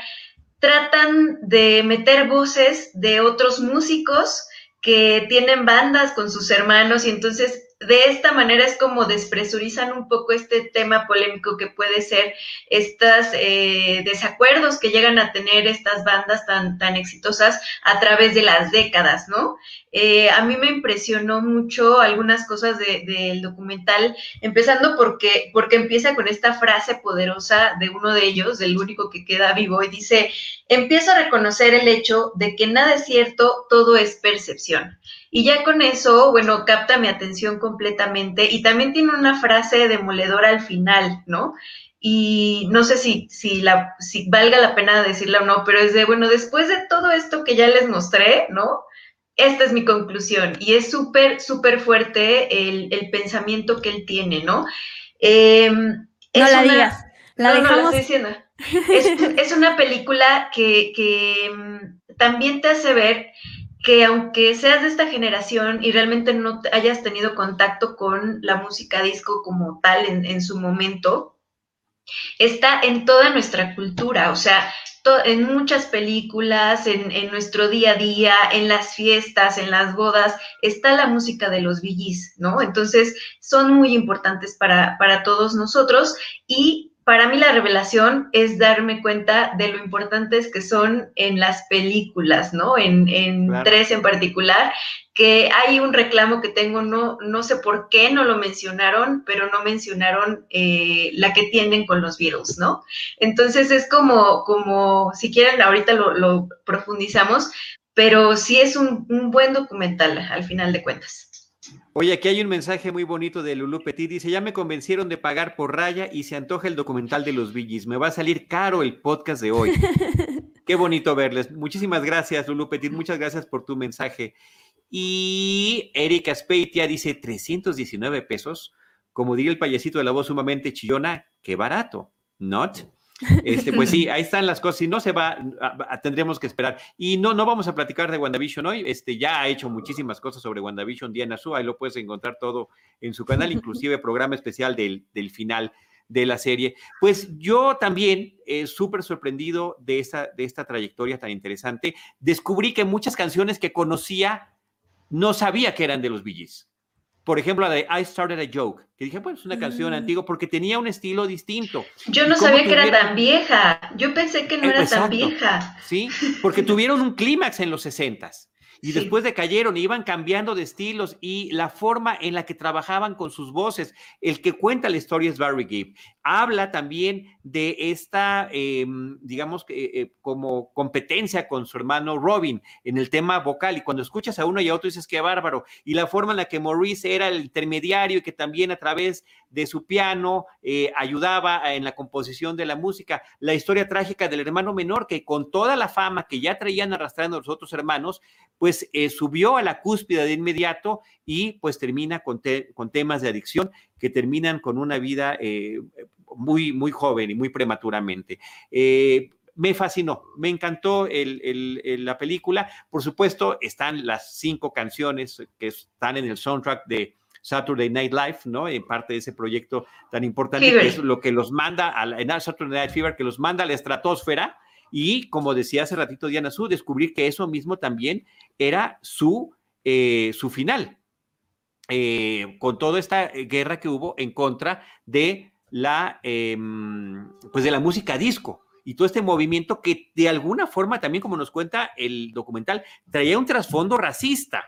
[0.59, 4.44] tratan de meter voces de otros músicos
[4.81, 10.08] que tienen bandas con sus hermanos y entonces de esta manera es como despresurizan un
[10.08, 12.34] poco este tema polémico que puede ser
[12.68, 18.42] estos eh, desacuerdos que llegan a tener estas bandas tan, tan exitosas a través de
[18.42, 19.58] las décadas, ¿no?
[19.92, 26.28] Eh, a mí me impresionó mucho algunas cosas del documental, empezando porque, porque empieza con
[26.28, 30.30] esta frase poderosa de uno de ellos, del único que queda vivo, y dice,
[30.68, 34.97] empiezo a reconocer el hecho de que nada es cierto, todo es percepción.
[35.30, 40.48] Y ya con eso, bueno, capta mi atención completamente y también tiene una frase demoledora
[40.48, 41.54] al final, ¿no?
[42.00, 45.92] Y no sé si, si, la, si valga la pena decirla o no, pero es
[45.92, 48.84] de, bueno, después de todo esto que ya les mostré, ¿no?
[49.36, 54.66] Esta es mi conclusión y es súper, súper fuerte el, pensamiento que él tiene, ¿no?
[55.20, 57.04] Em, no la digas,
[57.36, 57.82] la dejamos.
[57.82, 58.28] No, estoy diciendo.
[58.90, 63.28] Es, es una película que, que em, también te hace ver
[63.82, 69.02] que aunque seas de esta generación y realmente no hayas tenido contacto con la música
[69.02, 71.38] disco como tal en, su momento,
[72.38, 74.72] está en toda nuestra cultura, o sea,
[75.24, 80.94] en muchas películas, en, nuestro día a día, en las fiestas, en las bodas, está
[80.94, 82.60] la música de los villis, ¿no?
[82.60, 86.14] Entonces, son muy importantes para, para todos nosotros
[86.46, 91.62] y para mí la revelación es darme cuenta de lo importantes que son en las
[91.70, 92.76] películas, ¿no?
[92.76, 93.06] En,
[93.64, 94.74] tres en particular,
[95.14, 99.48] que hay un reclamo que tengo, no, no sé por qué no lo mencionaron, pero
[99.50, 102.84] no mencionaron eh, la que tienen con los Beatles, ¿no?
[103.16, 107.50] Entonces es como, como si quieren, ahorita lo, profundizamos,
[107.94, 111.27] pero sí es un buen documental al final de cuentas.
[111.94, 114.11] Oye, aquí hay un mensaje muy bonito de Lulu Petit.
[114.11, 117.53] Dice, ya me convencieron de pagar por raya y se antoja el documental de los
[117.53, 117.87] Billys.
[117.87, 119.72] Me va a salir caro el podcast de hoy.
[120.66, 121.51] Qué bonito verles.
[121.51, 122.92] Muchísimas gracias, Lulu Petit.
[122.92, 124.35] Muchas gracias por tu mensaje.
[124.90, 128.72] Y Erika Speitia dice, 319 pesos.
[129.12, 132.12] Como diría el payasito de la voz sumamente chillona, qué barato.
[132.38, 132.87] ¿Not?
[133.44, 134.78] Este, pues sí, ahí están las cosas.
[134.78, 135.38] Si no se va,
[136.02, 136.78] tendremos que esperar.
[136.96, 138.85] Y no, no vamos a platicar de WandaVision hoy.
[138.87, 141.54] Este, ya ha hecho muchísimas cosas sobre WandaVision, Diana Su.
[141.54, 142.68] Ahí lo puedes encontrar todo
[143.00, 145.72] en su canal, inclusive programa especial del, del final
[146.09, 146.74] de la serie.
[147.00, 152.85] Pues yo también, eh, súper sorprendido de esta, de esta trayectoria tan interesante, descubrí que
[152.85, 154.54] muchas canciones que conocía
[155.11, 156.67] no sabía que eran de los Billys
[157.28, 159.96] por ejemplo, la de I Started a Joke, que dije, pues es una canción mm.
[159.96, 161.84] antigua porque tenía un estilo distinto.
[162.06, 163.92] Yo no sabía que era tan vieja.
[163.98, 165.76] Yo pensé que no era tan vieja.
[165.84, 166.08] Sí,
[166.40, 168.30] porque tuvieron un clímax en los 60
[168.80, 173.30] y después decayeron, iban cambiando de estilos y la forma en la que trabajaban con
[173.30, 173.94] sus voces.
[174.22, 175.96] El que cuenta la historia es Barry Gibb.
[176.30, 182.98] Habla también de esta, em, digamos, que eh, como competencia con su hermano Robin en
[182.98, 183.78] el tema vocal.
[183.78, 185.64] Y cuando escuchas a uno y a otro dices que bárbaro.
[185.86, 189.24] Y la forma en la que Maurice era el intermediario y que también a través
[189.48, 193.22] de su piano eh, ayudaba en la composición de la música.
[193.40, 197.38] La historia trágica del hermano menor que con toda la fama que ya traían arrastrando
[197.38, 198.20] los otros hermanos,
[198.58, 202.42] pues eh, subió a la cúspide de inmediato y pues termina con,
[202.74, 205.80] con temas de adicción que terminan con una vida eh,
[206.36, 208.38] muy, muy joven y muy prematuramente.
[208.70, 212.70] Eh, me fascinó, me encantó la película.
[212.88, 218.38] Por supuesto, están las cinco canciones que están en el soundtrack de Saturday Night Live,
[218.44, 218.68] ¿no?
[218.68, 222.20] En parte de ese proyecto tan importante que es lo que los manda a la,
[222.20, 224.58] en Saturday Night Fever, que los manda a la estratosfera
[224.90, 228.26] y como decía hace ratito Diana Su, descubrir que eso mismo también
[228.58, 230.98] era su, eh, su final,
[231.88, 237.81] eh, con toda esta guerra que hubo en contra de la, em, pues de la
[237.81, 242.33] música disco y todo este movimiento que de alguna forma también, como nos cuenta el
[242.33, 244.64] documental, traía un trasfondo racista.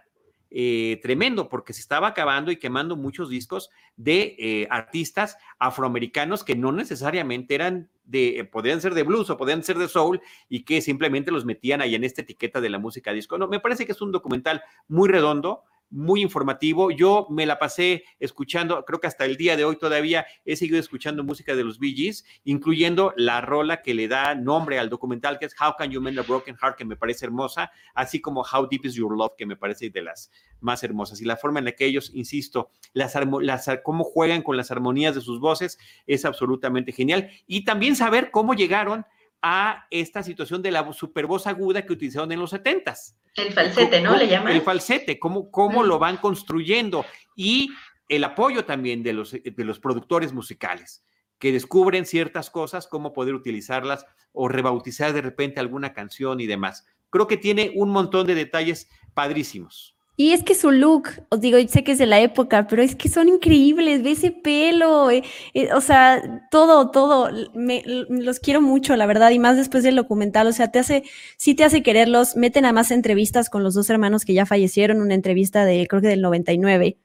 [0.52, 6.72] Eh, tremendo porque se estaba acabando y quemando muchos discos de artistas afroamericanos que no
[6.72, 11.30] necesariamente eran de, podían ser de blues o podían ser de soul y que simplemente
[11.30, 13.38] los metían ahí en esta etiqueta de la música disco.
[13.38, 16.90] No, me parece que es un documental muy redondo, muy informativo.
[16.90, 20.78] Yo me la pasé escuchando, creo que hasta el día de hoy todavía he seguido
[20.78, 25.38] escuchando música de los Bee Gees, incluyendo la rola que le da nombre al documental,
[25.38, 28.42] que es How Can You Mend a Broken Heart, que me parece hermosa, así como
[28.42, 31.20] How Deep Is Your Love, que me parece de las más hermosas.
[31.20, 35.14] Y la forma en la que ellos, insisto, las, las cómo juegan con las armonías
[35.14, 37.30] de sus voces es absolutamente genial.
[37.46, 39.04] Y también saber cómo llegaron
[39.42, 43.16] a esta situación de la super voz aguda que utilizaron en los setentas.
[43.34, 44.16] El falsete, ¿no?
[44.16, 44.52] Le llaman.
[44.52, 47.04] El falsete, cómo, cómo lo van construyendo
[47.36, 47.70] y
[48.08, 51.04] el apoyo también de los, de los productores musicales
[51.38, 56.86] que descubren ciertas cosas, cómo poder utilizarlas o rebautizar de repente alguna canción y demás.
[57.08, 59.96] Creo que tiene un montón de detalles padrísimos.
[60.20, 62.94] Y es que su look, os digo, sé que es de la época, pero es
[62.94, 65.22] que son increíbles, ve ese pelo, eh,
[65.54, 69.96] eh, o sea, todo, todo, me, los quiero mucho, la verdad, y más después del
[69.96, 71.04] documental, o sea, te hace,
[71.38, 75.00] sí te hace quererlos, meten a más entrevistas con los dos hermanos que ya fallecieron,
[75.00, 76.98] una entrevista de, creo que del 99,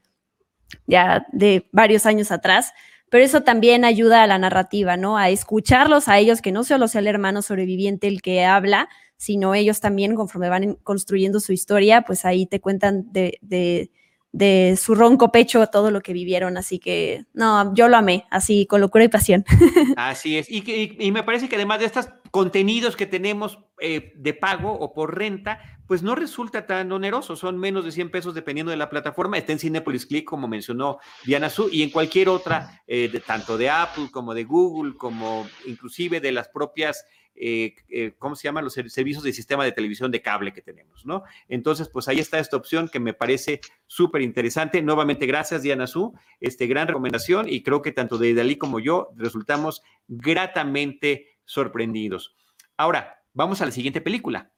[0.85, 2.73] ya de varios años atrás,
[3.09, 5.17] pero eso también ayuda a la narrativa, ¿no?
[5.17, 8.89] A escucharlos a ellos, que no solo sea el hermano sobreviviente el que habla,
[9.25, 14.93] sino ellos también, conforme van construyendo su historia, pues ahí te cuentan de, de, su
[14.93, 16.57] ronco pecho todo lo que vivieron.
[16.57, 19.43] Así que, no, yo lo amé, así, con locura y pasión.
[19.97, 20.45] Así es.
[20.47, 25.17] Y, me parece que además de estos contenidos que tenemos eh, de pago o por
[25.17, 29.39] renta, pues no resulta tan oneroso, son menos de 100 pesos dependiendo de la plataforma,
[29.39, 33.71] está en Cinepolis Click, como mencionó Diana Su, y en cualquier otra, eh, tanto de
[33.71, 38.63] Apple como de Google, como inclusive de las propias eh, eh, ¿cómo se llaman?
[38.63, 41.23] Los servicios de sistema de televisión de cable que tenemos, ¿no?
[41.49, 44.81] Entonces, pues ahí está esta opción que me parece súper interesante.
[44.81, 49.09] Nuevamente, gracias, Diana Su, este, gran recomendación y creo que tanto de Dalí como yo
[49.17, 52.35] resultamos gratamente sorprendidos.
[52.77, 54.51] Ahora, vamos a la siguiente película,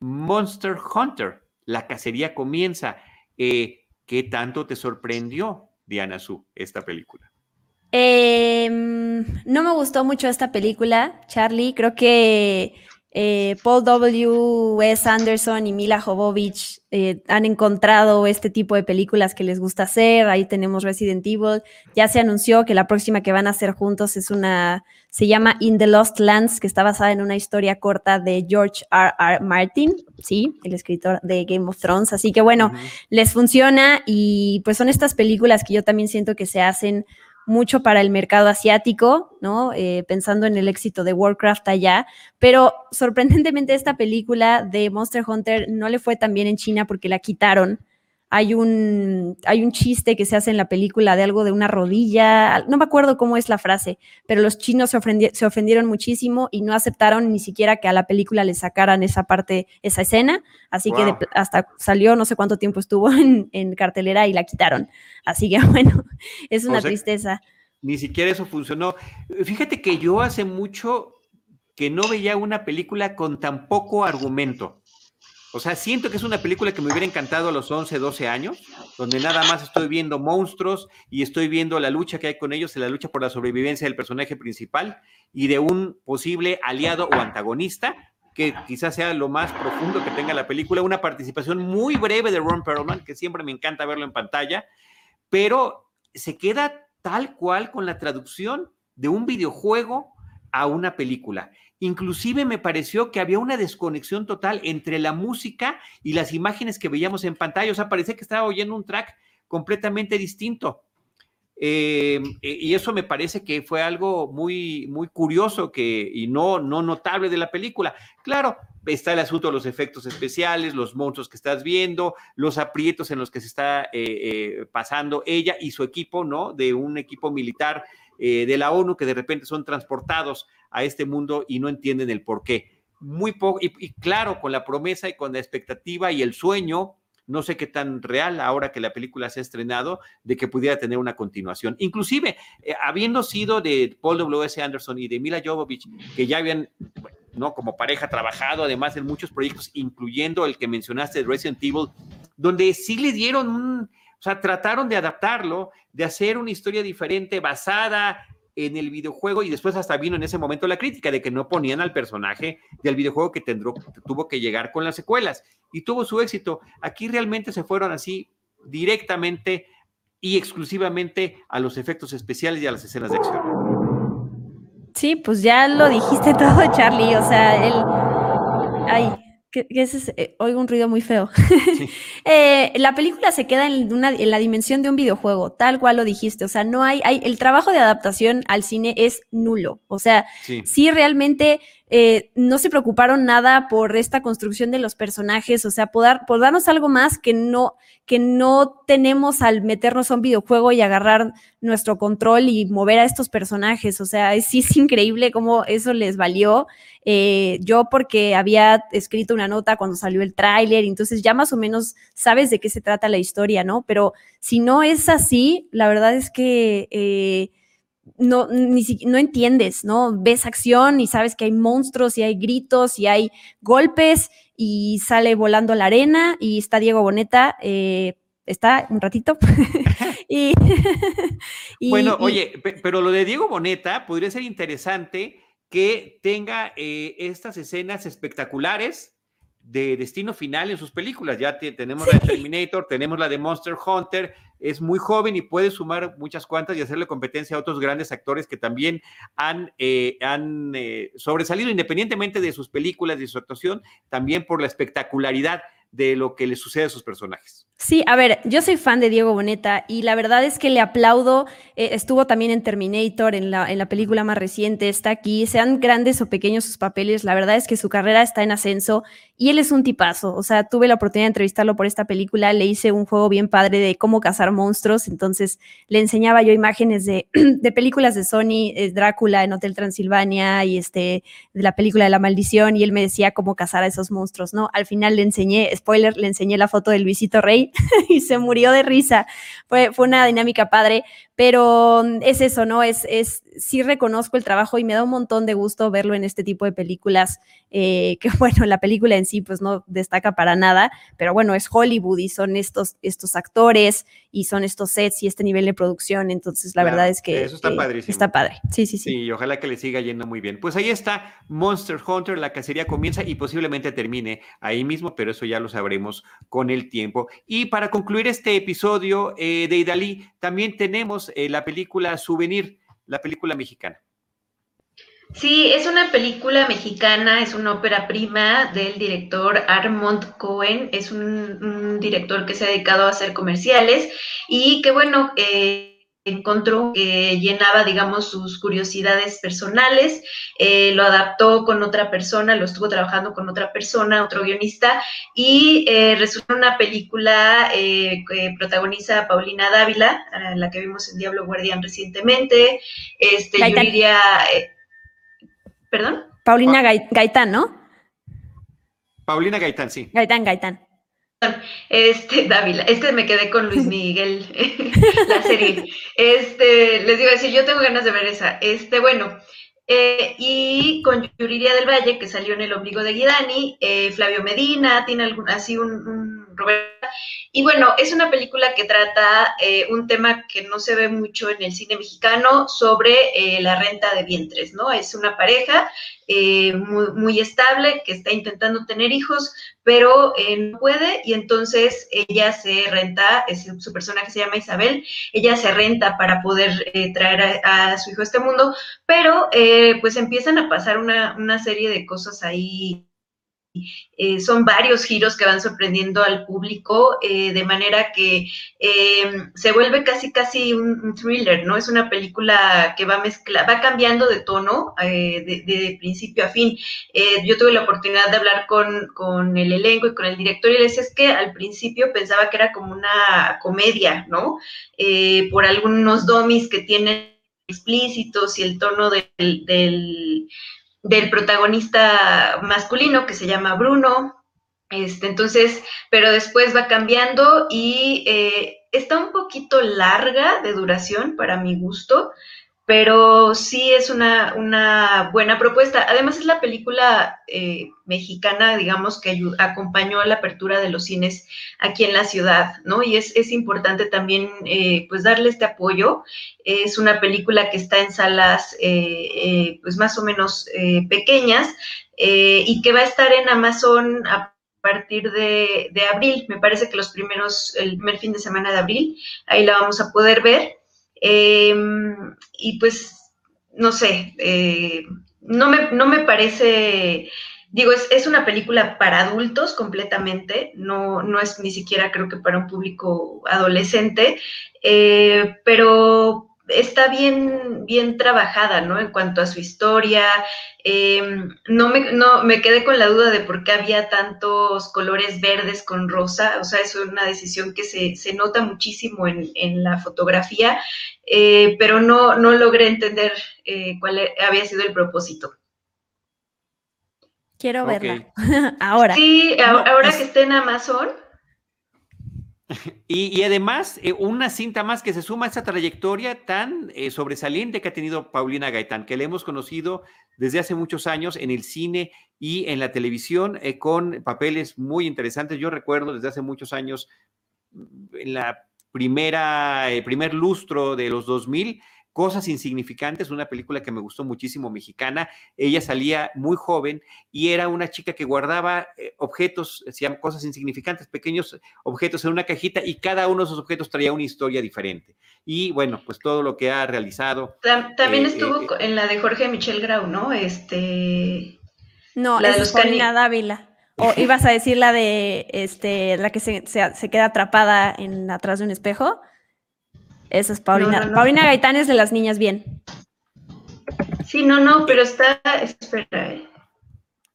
[0.00, 1.46] Monster Hunter.
[1.64, 2.96] La cacería comienza.
[3.36, 7.29] Eh, ¿Qué tanto te sorprendió, Diana Su, esta película?
[7.92, 11.74] Em, no me gustó mucho esta película, Charlie.
[11.74, 12.74] Creo que
[13.12, 14.78] eh, Paul W.
[14.82, 15.08] S.
[15.08, 20.28] Anderson y Mila Jovovich eh, han encontrado este tipo de películas que les gusta hacer.
[20.28, 21.62] Ahí tenemos Resident Evil.
[21.96, 25.56] Ya se anunció que la próxima que van a hacer juntos es una, se llama
[25.58, 29.12] In the Lost Lands, que está basada en una historia corta de George R.
[29.18, 29.40] R.
[29.40, 32.12] Martin, sí, el escritor de Game of Thrones.
[32.12, 32.72] Así que bueno,
[33.08, 37.06] les funciona y pues son estas películas que yo también siento que se hacen
[37.46, 39.72] mucho para el mercado asiático, ¿no?
[39.74, 42.06] Eh, pensando en el éxito de Warcraft allá,
[42.38, 47.08] pero sorprendentemente esta película de Monster Hunter no le fue tan bien en China porque
[47.08, 47.80] la quitaron
[48.32, 51.66] hay un, hay un chiste que se hace en la película de algo de una
[51.66, 55.00] rodilla, no me acuerdo cómo es la frase, pero los chinos se,
[55.32, 59.24] se ofendieron muchísimo y no aceptaron ni siquiera que a la película le sacaran esa
[59.24, 63.10] parte, esa escena, así que hasta salió, no sé cuánto tiempo estuvo
[63.52, 64.88] en, cartelera y la quitaron.
[65.24, 66.04] Así que bueno,
[66.50, 67.42] es una tristeza.
[67.82, 68.94] Ni siquiera eso funcionó.
[69.44, 71.14] Fíjate que yo hace mucho
[71.74, 74.82] que no veía una película con tan poco argumento.
[75.52, 78.28] O sea, siento que es una película que me hubiera encantado a los 11, 12
[78.28, 78.62] años,
[78.96, 82.76] donde nada más estoy viendo monstruos y estoy viendo la lucha que hay con ellos,
[82.76, 85.00] la lucha por la sobrevivencia del personaje principal
[85.32, 87.96] y de un posible aliado o antagonista
[88.32, 92.38] que quizás sea lo más profundo que tenga la película, una participación muy breve de
[92.38, 94.64] Ron Perlman, que siempre me encanta verlo en pantalla,
[95.28, 100.12] pero se queda tal cual con la traducción de un videojuego
[100.52, 101.50] a una película.
[101.80, 106.90] Inclusive me pareció que había una desconexión total entre la música y las imágenes que
[106.90, 107.72] veíamos en pantalla.
[107.72, 109.16] O sea, parecía que estaba oyendo un track
[109.48, 110.84] completamente distinto.
[111.62, 116.80] Eh, y eso me parece que fue algo muy, muy curioso que, y no, no
[116.80, 117.94] notable de la película.
[118.22, 123.10] Claro, está el asunto de los efectos especiales, los monstruos que estás viendo, los aprietos
[123.10, 126.54] en los que se está eh, eh, pasando ella y su equipo, ¿no?
[126.54, 127.84] De un equipo militar
[128.20, 132.22] de la ONU que de repente son transportados a este mundo y no entienden el
[132.22, 132.82] por qué.
[133.00, 136.96] Muy poco, y claro, con la promesa y con la expectativa y el sueño
[137.30, 140.78] no sé qué tan real ahora que la película se ha estrenado, de que pudiera
[140.78, 141.76] tener una continuación.
[141.78, 144.60] Inclusive, eh, habiendo sido de Paul W.S.
[144.60, 146.68] Anderson y de Mila Jovovich, que ya habían,
[147.34, 147.54] ¿no?
[147.54, 151.86] Como pareja trabajado, además en muchos proyectos, incluyendo el que mencionaste, Resident Evil,
[152.36, 153.90] donde sí le dieron un,
[154.20, 159.48] o sea, trataron de adaptarlo, de hacer una historia diferente, basada en el videojuego y
[159.48, 162.96] después hasta vino en ese momento la crítica de que no ponían al personaje del
[162.96, 165.42] videojuego que tuvo que llegar con las secuelas
[165.72, 166.60] y tuvo su éxito.
[166.82, 168.30] Aquí realmente se fueron así
[168.66, 169.66] directamente
[170.20, 173.40] y exclusivamente a los efectos especiales y a las escenas de acción.
[174.94, 177.16] Sí, pues ya lo dijiste todo, Charlie.
[177.16, 177.72] O sea, él.
[178.86, 179.19] Ay,
[179.50, 181.28] que, ese eh, oigo un ruido muy feo.
[182.26, 185.96] Eh, la película se queda en, una, en, la dimensión de un videojuego, tal cual
[185.96, 186.44] lo dijiste.
[186.44, 189.80] O sea, no hay, hay el trabajo de adaptación al cine es nulo.
[189.88, 190.26] O sea,
[190.64, 191.60] sí realmente
[191.92, 196.06] eh, no se preocuparon nada por esta construcción de los personajes, o sea, por,
[196.38, 197.74] darnos algo más que no,
[198.06, 203.04] que no tenemos al meternos a un videojuego y agarrar nuestro control y mover a
[203.04, 206.68] estos personajes, o sea, es, sí es increíble cómo eso les valió.
[207.04, 211.56] Eh, yo porque había escrito una nota cuando salió el tráiler, entonces ya más o
[211.56, 213.82] menos sabes de qué se trata la historia, ¿no?
[213.86, 216.88] Pero si no es así, la verdad es que...
[216.90, 217.50] Eh,
[218.18, 220.12] no, ni no entiendes, ¿no?
[220.16, 223.30] Ves acción y sabes que hay monstruos y hay gritos y hay
[223.60, 229.38] golpes y sale volando la arena y está Diego Boneta, eh, está un ratito.
[230.28, 230.54] y,
[231.88, 235.40] bueno, oye, pero lo de Diego Boneta podría ser interesante
[235.70, 239.16] que tenga eh, estas escenas espectaculares
[239.62, 241.38] de destino final en sus películas.
[241.38, 245.70] Ya tenemos la de Terminator, tenemos la de Monster Hunter, es muy joven y puede
[245.70, 249.00] sumar muchas cuantas y hacerle competencia a otros grandes actores que también
[249.36, 254.66] han, eh, han eh, sobresalido independientemente de sus películas y su actuación, también por la
[254.66, 255.62] espectacularidad
[255.92, 257.66] de lo que le sucede a sus personajes.
[257.78, 260.80] Sí, a ver, yo soy fan de Diego Boneta y la verdad es que le
[260.80, 261.46] aplaudo.
[261.76, 265.80] Eh, estuvo también en Terminator, en la, en la película más reciente, está aquí, sean
[265.80, 269.02] grandes o pequeños sus papeles, la verdad es que su carrera está en ascenso
[269.40, 270.34] y él es un tipazo.
[270.34, 273.48] O sea, tuve la oportunidad de entrevistarlo por esta película, le hice un juego bien
[273.48, 278.74] padre de cómo cazar monstruos, entonces le enseñaba yo imágenes de, de películas de Sony,
[278.76, 281.24] eh, Drácula en Hotel Transilvania y este,
[281.54, 284.52] de la película de la maldición y él me decía cómo cazar a esos monstruos,
[284.52, 284.68] ¿no?
[284.74, 287.72] Al final le enseñé, spoiler, le enseñé la foto de Luisito Rey
[288.10, 289.26] y se murió de risa.
[289.68, 291.02] Fue, fue una dinámica padre,
[291.40, 292.82] pero mm, es eso, ¿no?
[292.82, 296.22] Es, es, sí reconozco el trabajo y me da un montón de gusto verlo en
[296.22, 300.54] este tipo de películas, eh, que bueno, la película en sí pues no destaca para
[300.54, 305.28] nada, pero bueno, es Hollywood y son estos, estos actores y son estos sets y
[305.28, 308.12] este nivel de producción, entonces la verdad es que eso está, padrísimo.
[308.12, 308.60] está padre.
[308.70, 309.10] Sí, sí, sí.
[309.10, 310.60] Sí, ojalá que le siga yendo muy bien.
[310.60, 315.46] Pues ahí está Monster Hunter, la cacería comienza y posiblemente termine ahí mismo, pero eso
[315.46, 317.28] ya lo sabremos con el tiempo.
[317.46, 323.20] Y para concluir este episodio eh, de Idalí, también tenemos eh, la película Souvenir, la
[323.20, 324.00] película mexicana.
[325.34, 332.00] Sí, es una película mexicana, es una ópera prima del director Armand Cohen, es un,
[332.00, 334.12] director que se ha dedicado a hacer comerciales
[334.48, 335.89] y que bueno, eh,
[336.24, 340.22] encontró que llenaba, digamos, sus curiosidades personales,
[340.58, 345.02] eh, lo adaptó con otra persona, lo estuvo trabajando con otra persona, otro guionista,
[345.34, 351.46] y eh, resultó una película eh, que protagoniza Paulina Dávila, la que vimos en Diablo
[351.46, 352.80] Guardián recientemente,
[353.18, 354.20] este, yo diría,
[355.90, 356.24] ¿perdón?
[356.44, 357.80] Paulina Gaitán, ¿no?
[359.24, 360.10] Paulina Gaitán, sí.
[360.12, 360.89] Gaitán, Gaitán.
[361.88, 364.46] Este, Dávila, este me quedé con Luis Miguel,
[365.28, 365.84] la serie.
[366.14, 368.58] Este, les digo decir, yo tengo ganas de ver esa.
[368.60, 369.38] Este, bueno,
[369.86, 374.42] eh, y con Yuriria del Valle, que salió en El Ombligo de Guidani, eh, Flavio
[374.42, 377.08] Medina, tiene algún, así un, Roberta.
[377.52, 381.50] Y bueno, es una película que trata eh, un tema que no se ve mucho
[381.50, 384.92] en el cine mexicano sobre eh, la renta de vientres, ¿no?
[384.92, 385.90] Es una pareja
[386.28, 392.52] eh, muy, muy, estable que está intentando tener hijos, pero no puede y entonces ella
[392.52, 397.98] se renta, es, su personaje se llama Isabel, ella se renta para poder traer a,
[397.98, 398.76] su hijo a este mundo,
[399.06, 399.48] pero
[400.00, 403.09] pues empiezan a pasar una, una serie de cosas ahí
[403.72, 408.50] eh, son varios giros que van sorprendiendo al público, eh, de manera que
[408.80, 411.76] eh, se vuelve casi casi un, thriller, ¿no?
[411.76, 416.76] Es una película que va mezcla, va cambiando de tono de, principio a fin.
[417.44, 420.78] yo tuve la oportunidad de hablar con, con, el elenco y con el director y
[420.78, 424.58] les es que al principio pensaba que era como una comedia, ¿no?
[425.50, 427.36] por algunos domis que tienen
[427.68, 430.48] explícitos y el tono del
[431.02, 434.36] del protagonista masculino que se llama Bruno.
[434.90, 441.56] Este, entonces, pero después va cambiando y eh, está un poquito larga de duración para
[441.58, 442.32] mi gusto
[442.90, 446.06] pero sí es una, una, buena propuesta.
[446.08, 451.46] Además es la película eh, mexicana, digamos, que acompañó a la apertura de los cines
[451.78, 453.04] aquí en la ciudad, ¿no?
[453.04, 456.24] Y es, es importante también, eh, pues, darle este apoyo.
[456.64, 460.66] Es una película que está en salas, eh, pues, más o menos
[461.08, 461.72] pequeñas
[462.16, 466.44] y que va a estar en Amazon a partir de, de abril.
[466.48, 469.16] Me parece que los primeros, el primer fin de semana de abril,
[469.46, 470.79] ahí la vamos a poder ver.
[471.20, 473.32] Em, y pues,
[473.72, 475.04] no sé, eh,
[475.40, 477.30] no, me, no me parece,
[477.70, 482.38] digo, es, es, una película para adultos completamente, no, no es ni siquiera creo que
[482.38, 484.40] para un público adolescente,
[484.82, 488.98] eh, pero está bien, bien trabajada, ¿no?
[488.98, 490.24] En cuanto a su historia.
[490.82, 495.40] Em, no, me, no me quedé con la duda de por qué había tantos colores
[495.40, 496.58] verdes con rosa.
[496.60, 500.80] O sea, es una decisión que se, se nota muchísimo en, en la fotografía,
[501.26, 503.32] eh, pero no, no logré entender
[503.64, 505.54] eh, cuál e, había sido el propósito.
[507.58, 508.32] Quiero verla.
[508.80, 509.14] ahora.
[509.14, 511.10] Sí, ahora que esté en Amazon.
[513.08, 517.80] Y, además, eh, una cinta más que se suma a esta trayectoria tan eh, sobresaliente
[517.80, 520.04] que ha tenido Paulina Gaitán, que le hemos conocido
[520.36, 525.06] desde hace muchos años en el cine y en la televisión, eh, con papeles muy
[525.06, 525.58] interesantes.
[525.58, 527.08] Yo recuerdo desde hace muchos años,
[528.12, 531.82] en la primera, primer lustro de los 2000,
[532.12, 535.28] Cosas Insignificantes, una película que me gustó muchísimo, mexicana.
[535.56, 540.44] Ella salía muy joven y era una chica que guardaba eh, objetos, se llaman cosas
[540.44, 544.60] insignificantes, pequeños objetos en una cajita y cada uno de esos objetos traía una historia
[544.60, 545.16] diferente.
[545.44, 547.56] Y bueno, pues todo lo que ha realizado.
[547.62, 550.32] También eh, estuvo eh, en la de Jorge Michel Grau, ¿no?
[550.32, 551.60] Este.
[552.16, 553.68] No, la de los Paulina Dávila.
[553.96, 558.58] O ibas a decir la de este, la que se, se queda atrapada en atrás
[558.58, 559.20] de un espejo.
[560.30, 561.10] Esa es Paulina.
[561.12, 562.64] Paulina Gaitán es de las niñas bien.
[564.26, 565.40] Sí, no, no, pero está.
[565.60, 566.32] Espera.
[566.32, 566.46] Eh.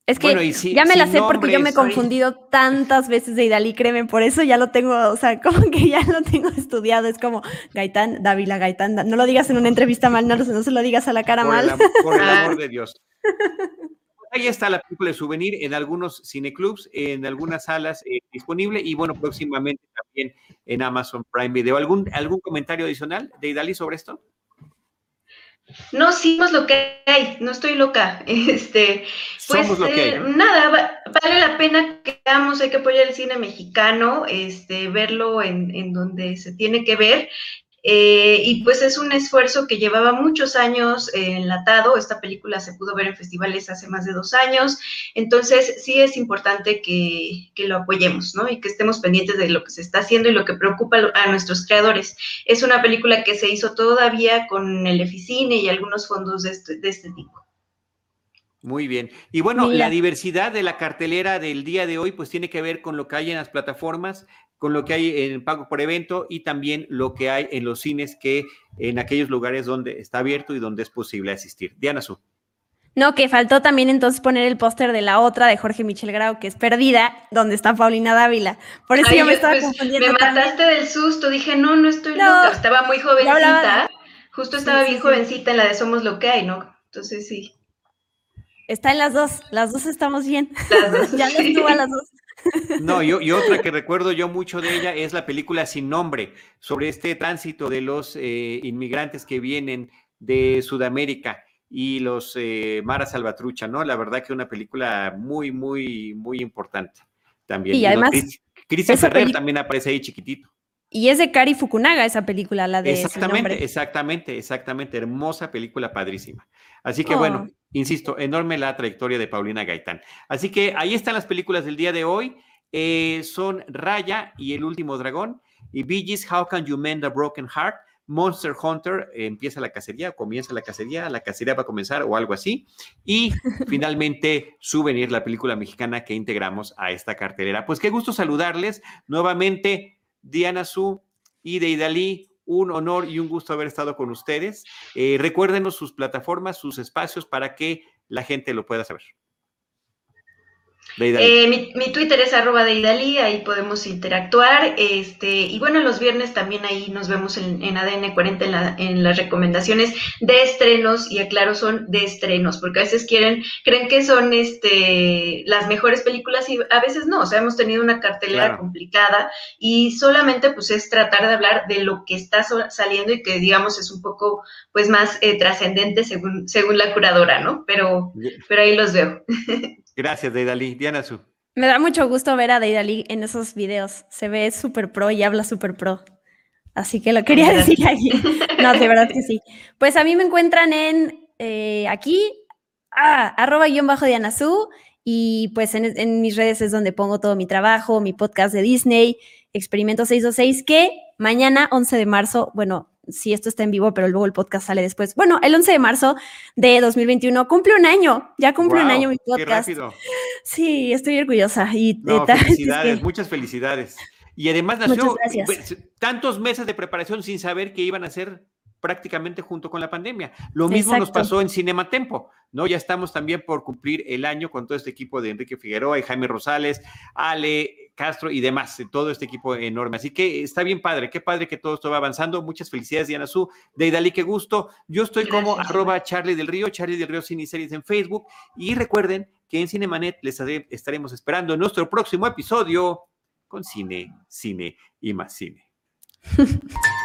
[0.07, 3.73] Es que ya me la sé porque yo me he confundido tantas veces de Idalí,
[3.73, 7.07] créeme, por eso ya lo tengo, o sea, como que ya lo tengo estudiado.
[7.07, 7.41] Es como
[7.73, 8.95] Gaitán, Dávila, Gaitán.
[8.95, 11.43] No lo digas en una entrevista mal, no, no se lo digas a la cara
[11.43, 11.75] mal.
[12.03, 13.01] por el amor de Dios.
[14.35, 18.93] Ahí está la película de Souvenir en algunos cineclubs, en algunas salas eh, disponible y
[18.93, 21.77] bueno, próximamente también en Amazon Prime Video.
[21.77, 24.21] ¿Algún, algún comentario adicional de Idali sobre esto?
[25.93, 28.23] No, sí, somos lo que hay, no estoy loca.
[28.27, 29.05] Este,
[29.47, 34.89] pues eh, nada, vale la pena que veamos, hay que apoyar el cine mexicano, este,
[34.89, 37.29] verlo en, en donde se tiene que ver
[37.87, 41.97] eh, y pues es un esfuerzo que llevaba muchos años enlatado.
[41.97, 44.79] Esta película se pudo ver en festivales hace más de dos años.
[45.13, 48.49] Entonces sí es importante que, que, lo apoyemos, ¿no?
[48.49, 51.29] Y que estemos pendientes de lo que se está haciendo y lo que preocupa a
[51.29, 52.17] nuestros creadores.
[52.45, 56.77] Es una película que se hizo todavía con el Eficine y algunos fondos de este,
[56.77, 57.45] de este tipo.
[58.65, 59.11] Muy bien.
[59.31, 62.81] Y bueno, la diversidad de la cartelera del día de hoy, pues tiene que ver
[62.81, 64.25] con lo que hay en las plataformas,
[64.57, 67.81] con lo que hay en pago por evento y también lo que hay en los
[67.81, 68.45] cines que
[68.77, 71.73] en aquellos lugares donde está abierto y donde es posible asistir.
[71.77, 72.19] Diana Su.
[72.95, 76.39] No, que faltó también entonces poner el póster de la otra de Jorge Michel Grau,
[76.39, 78.57] que es Perdida, donde está Paulina Dávila.
[78.87, 80.07] Por eso yo me estaba pues, confundiendo.
[80.07, 82.51] Me mataste del susto, dije, no, no estoy loca.
[82.53, 83.89] Estaba muy jovencita.
[84.31, 86.73] Justo estaba bien jovencita en la de Somos lo que hay, ¿no?
[86.85, 87.53] Entonces sí.
[88.69, 90.51] Está en las dos, las dos estamos bien.
[90.69, 92.14] Las dos, ya estuvo a las dos.
[92.81, 96.89] No, y, otra que recuerdo yo mucho de ella es la película Sin Nombre, sobre
[96.89, 99.89] este tránsito de los eh, inmigrantes que vienen
[100.19, 103.83] de Sudamérica y los eh, Mara Salvatrucha, ¿no?
[103.83, 107.01] La verdad que una película muy, muy, muy importante
[107.45, 107.75] también.
[107.75, 108.11] Y además,
[108.67, 110.49] Cristian Ferrer también aparece ahí chiquitito.
[110.89, 114.97] Y es de Kari Fukunaga esa película, la de Exactamente, exactamente, exactamente.
[114.97, 116.47] Hermosa película, padrísima.
[116.83, 117.47] Así que bueno.
[117.75, 120.01] Insisto, enorme la trayectoria de Paulina Gaitán.
[120.29, 122.37] Así que ahí están las películas del día de hoy.
[122.71, 127.47] Eh, son Raya y El último dragón y Bee How Can You Mend a Broken
[127.47, 127.75] Heart.
[128.07, 132.15] Monster Hunter eh, empieza la cacería, comienza la cacería, la cacería va a comenzar o
[132.15, 132.67] algo así.
[133.03, 133.31] Y
[133.67, 137.65] finalmente, Souvenir, la película mexicana que integramos a esta cartelera.
[137.65, 141.01] Pues qué gusto saludarles nuevamente Diana Su
[141.43, 144.63] y de Idalí, un honor y un gusto haber estado con ustedes.
[144.93, 149.03] Eh, recuérdenos sus plataformas, sus espacios para que la gente lo pueda saber.
[150.97, 154.75] Eh, mi, Twitter es arroba de Idalí, ahí podemos interactuar.
[154.77, 159.93] Este, y bueno, los viernes también ahí nos vemos en, ADN 40 en, las recomendaciones
[160.21, 165.43] de estrenos, y aclaro, son de estrenos, porque a veces quieren, creen que son este,
[165.47, 167.21] las mejores películas y a veces no.
[167.21, 171.83] O sea, hemos tenido una cartelera complicada y solamente pues es tratar de hablar de
[171.83, 176.47] lo que está saliendo y que digamos es un poco pues más eh, trascendente según,
[176.47, 177.65] según la curadora, ¿no?
[177.67, 178.13] Pero,
[178.47, 179.25] pero ahí los veo.
[179.95, 180.75] Gracias, Deidali.
[180.75, 181.19] Diana Su.
[181.55, 184.05] Me da mucho gusto ver a Deidali en esos videos.
[184.09, 186.03] Se ve súper pro y habla súper pro.
[186.73, 188.11] Así que lo quería decir aquí.
[188.61, 189.41] No, de verdad que sí.
[189.77, 192.31] Pues a mí me encuentran en eh, aquí,
[192.91, 194.69] ah, arroba guion bajo Diana Su.
[195.03, 198.63] Y pues en, en, mis redes es donde pongo todo mi trabajo, mi podcast de
[198.63, 199.17] Disney,
[199.53, 204.25] Experimento 626, que mañana, 11 de marzo, bueno, si esto está en vivo, pero luego
[204.25, 205.15] el podcast sale después.
[205.15, 206.15] Bueno, el 11 de marzo
[206.55, 209.67] de 2021 cumple un año, ya cumple un año mi podcast.
[209.67, 209.93] Qué rápido.
[210.43, 211.69] Sí, estoy orgullosa.
[211.73, 213.97] Y, felicidades, muchas felicidades.
[214.35, 218.45] Y además nació pues, tantos meses de preparación sin saber que iban a ser
[218.85, 220.31] prácticamente junto con la pandemia.
[220.53, 222.67] Lo mismo nos pasó en Cinema Tempo, ¿no?
[222.67, 226.03] Ya estamos también por cumplir el año con todo este equipo de Enrique Figueroa y
[226.03, 226.83] Jaime Rosales,
[227.15, 229.97] Ale Castro y demás, todo este equipo enorme.
[229.97, 232.43] Así que está bien padre, qué padre que todo esto va avanzando.
[232.43, 234.69] Muchas felicidades, Diana Su, de Idalí, qué gusto.
[234.87, 238.27] Yo estoy como arroba Charlie del Río, Charlie del Río Cine Series en Facebook.
[238.55, 242.99] Y recuerden que en Cinemanet les estaremos esperando en nuestro próximo episodio
[243.47, 245.67] con cine, cine y más cine.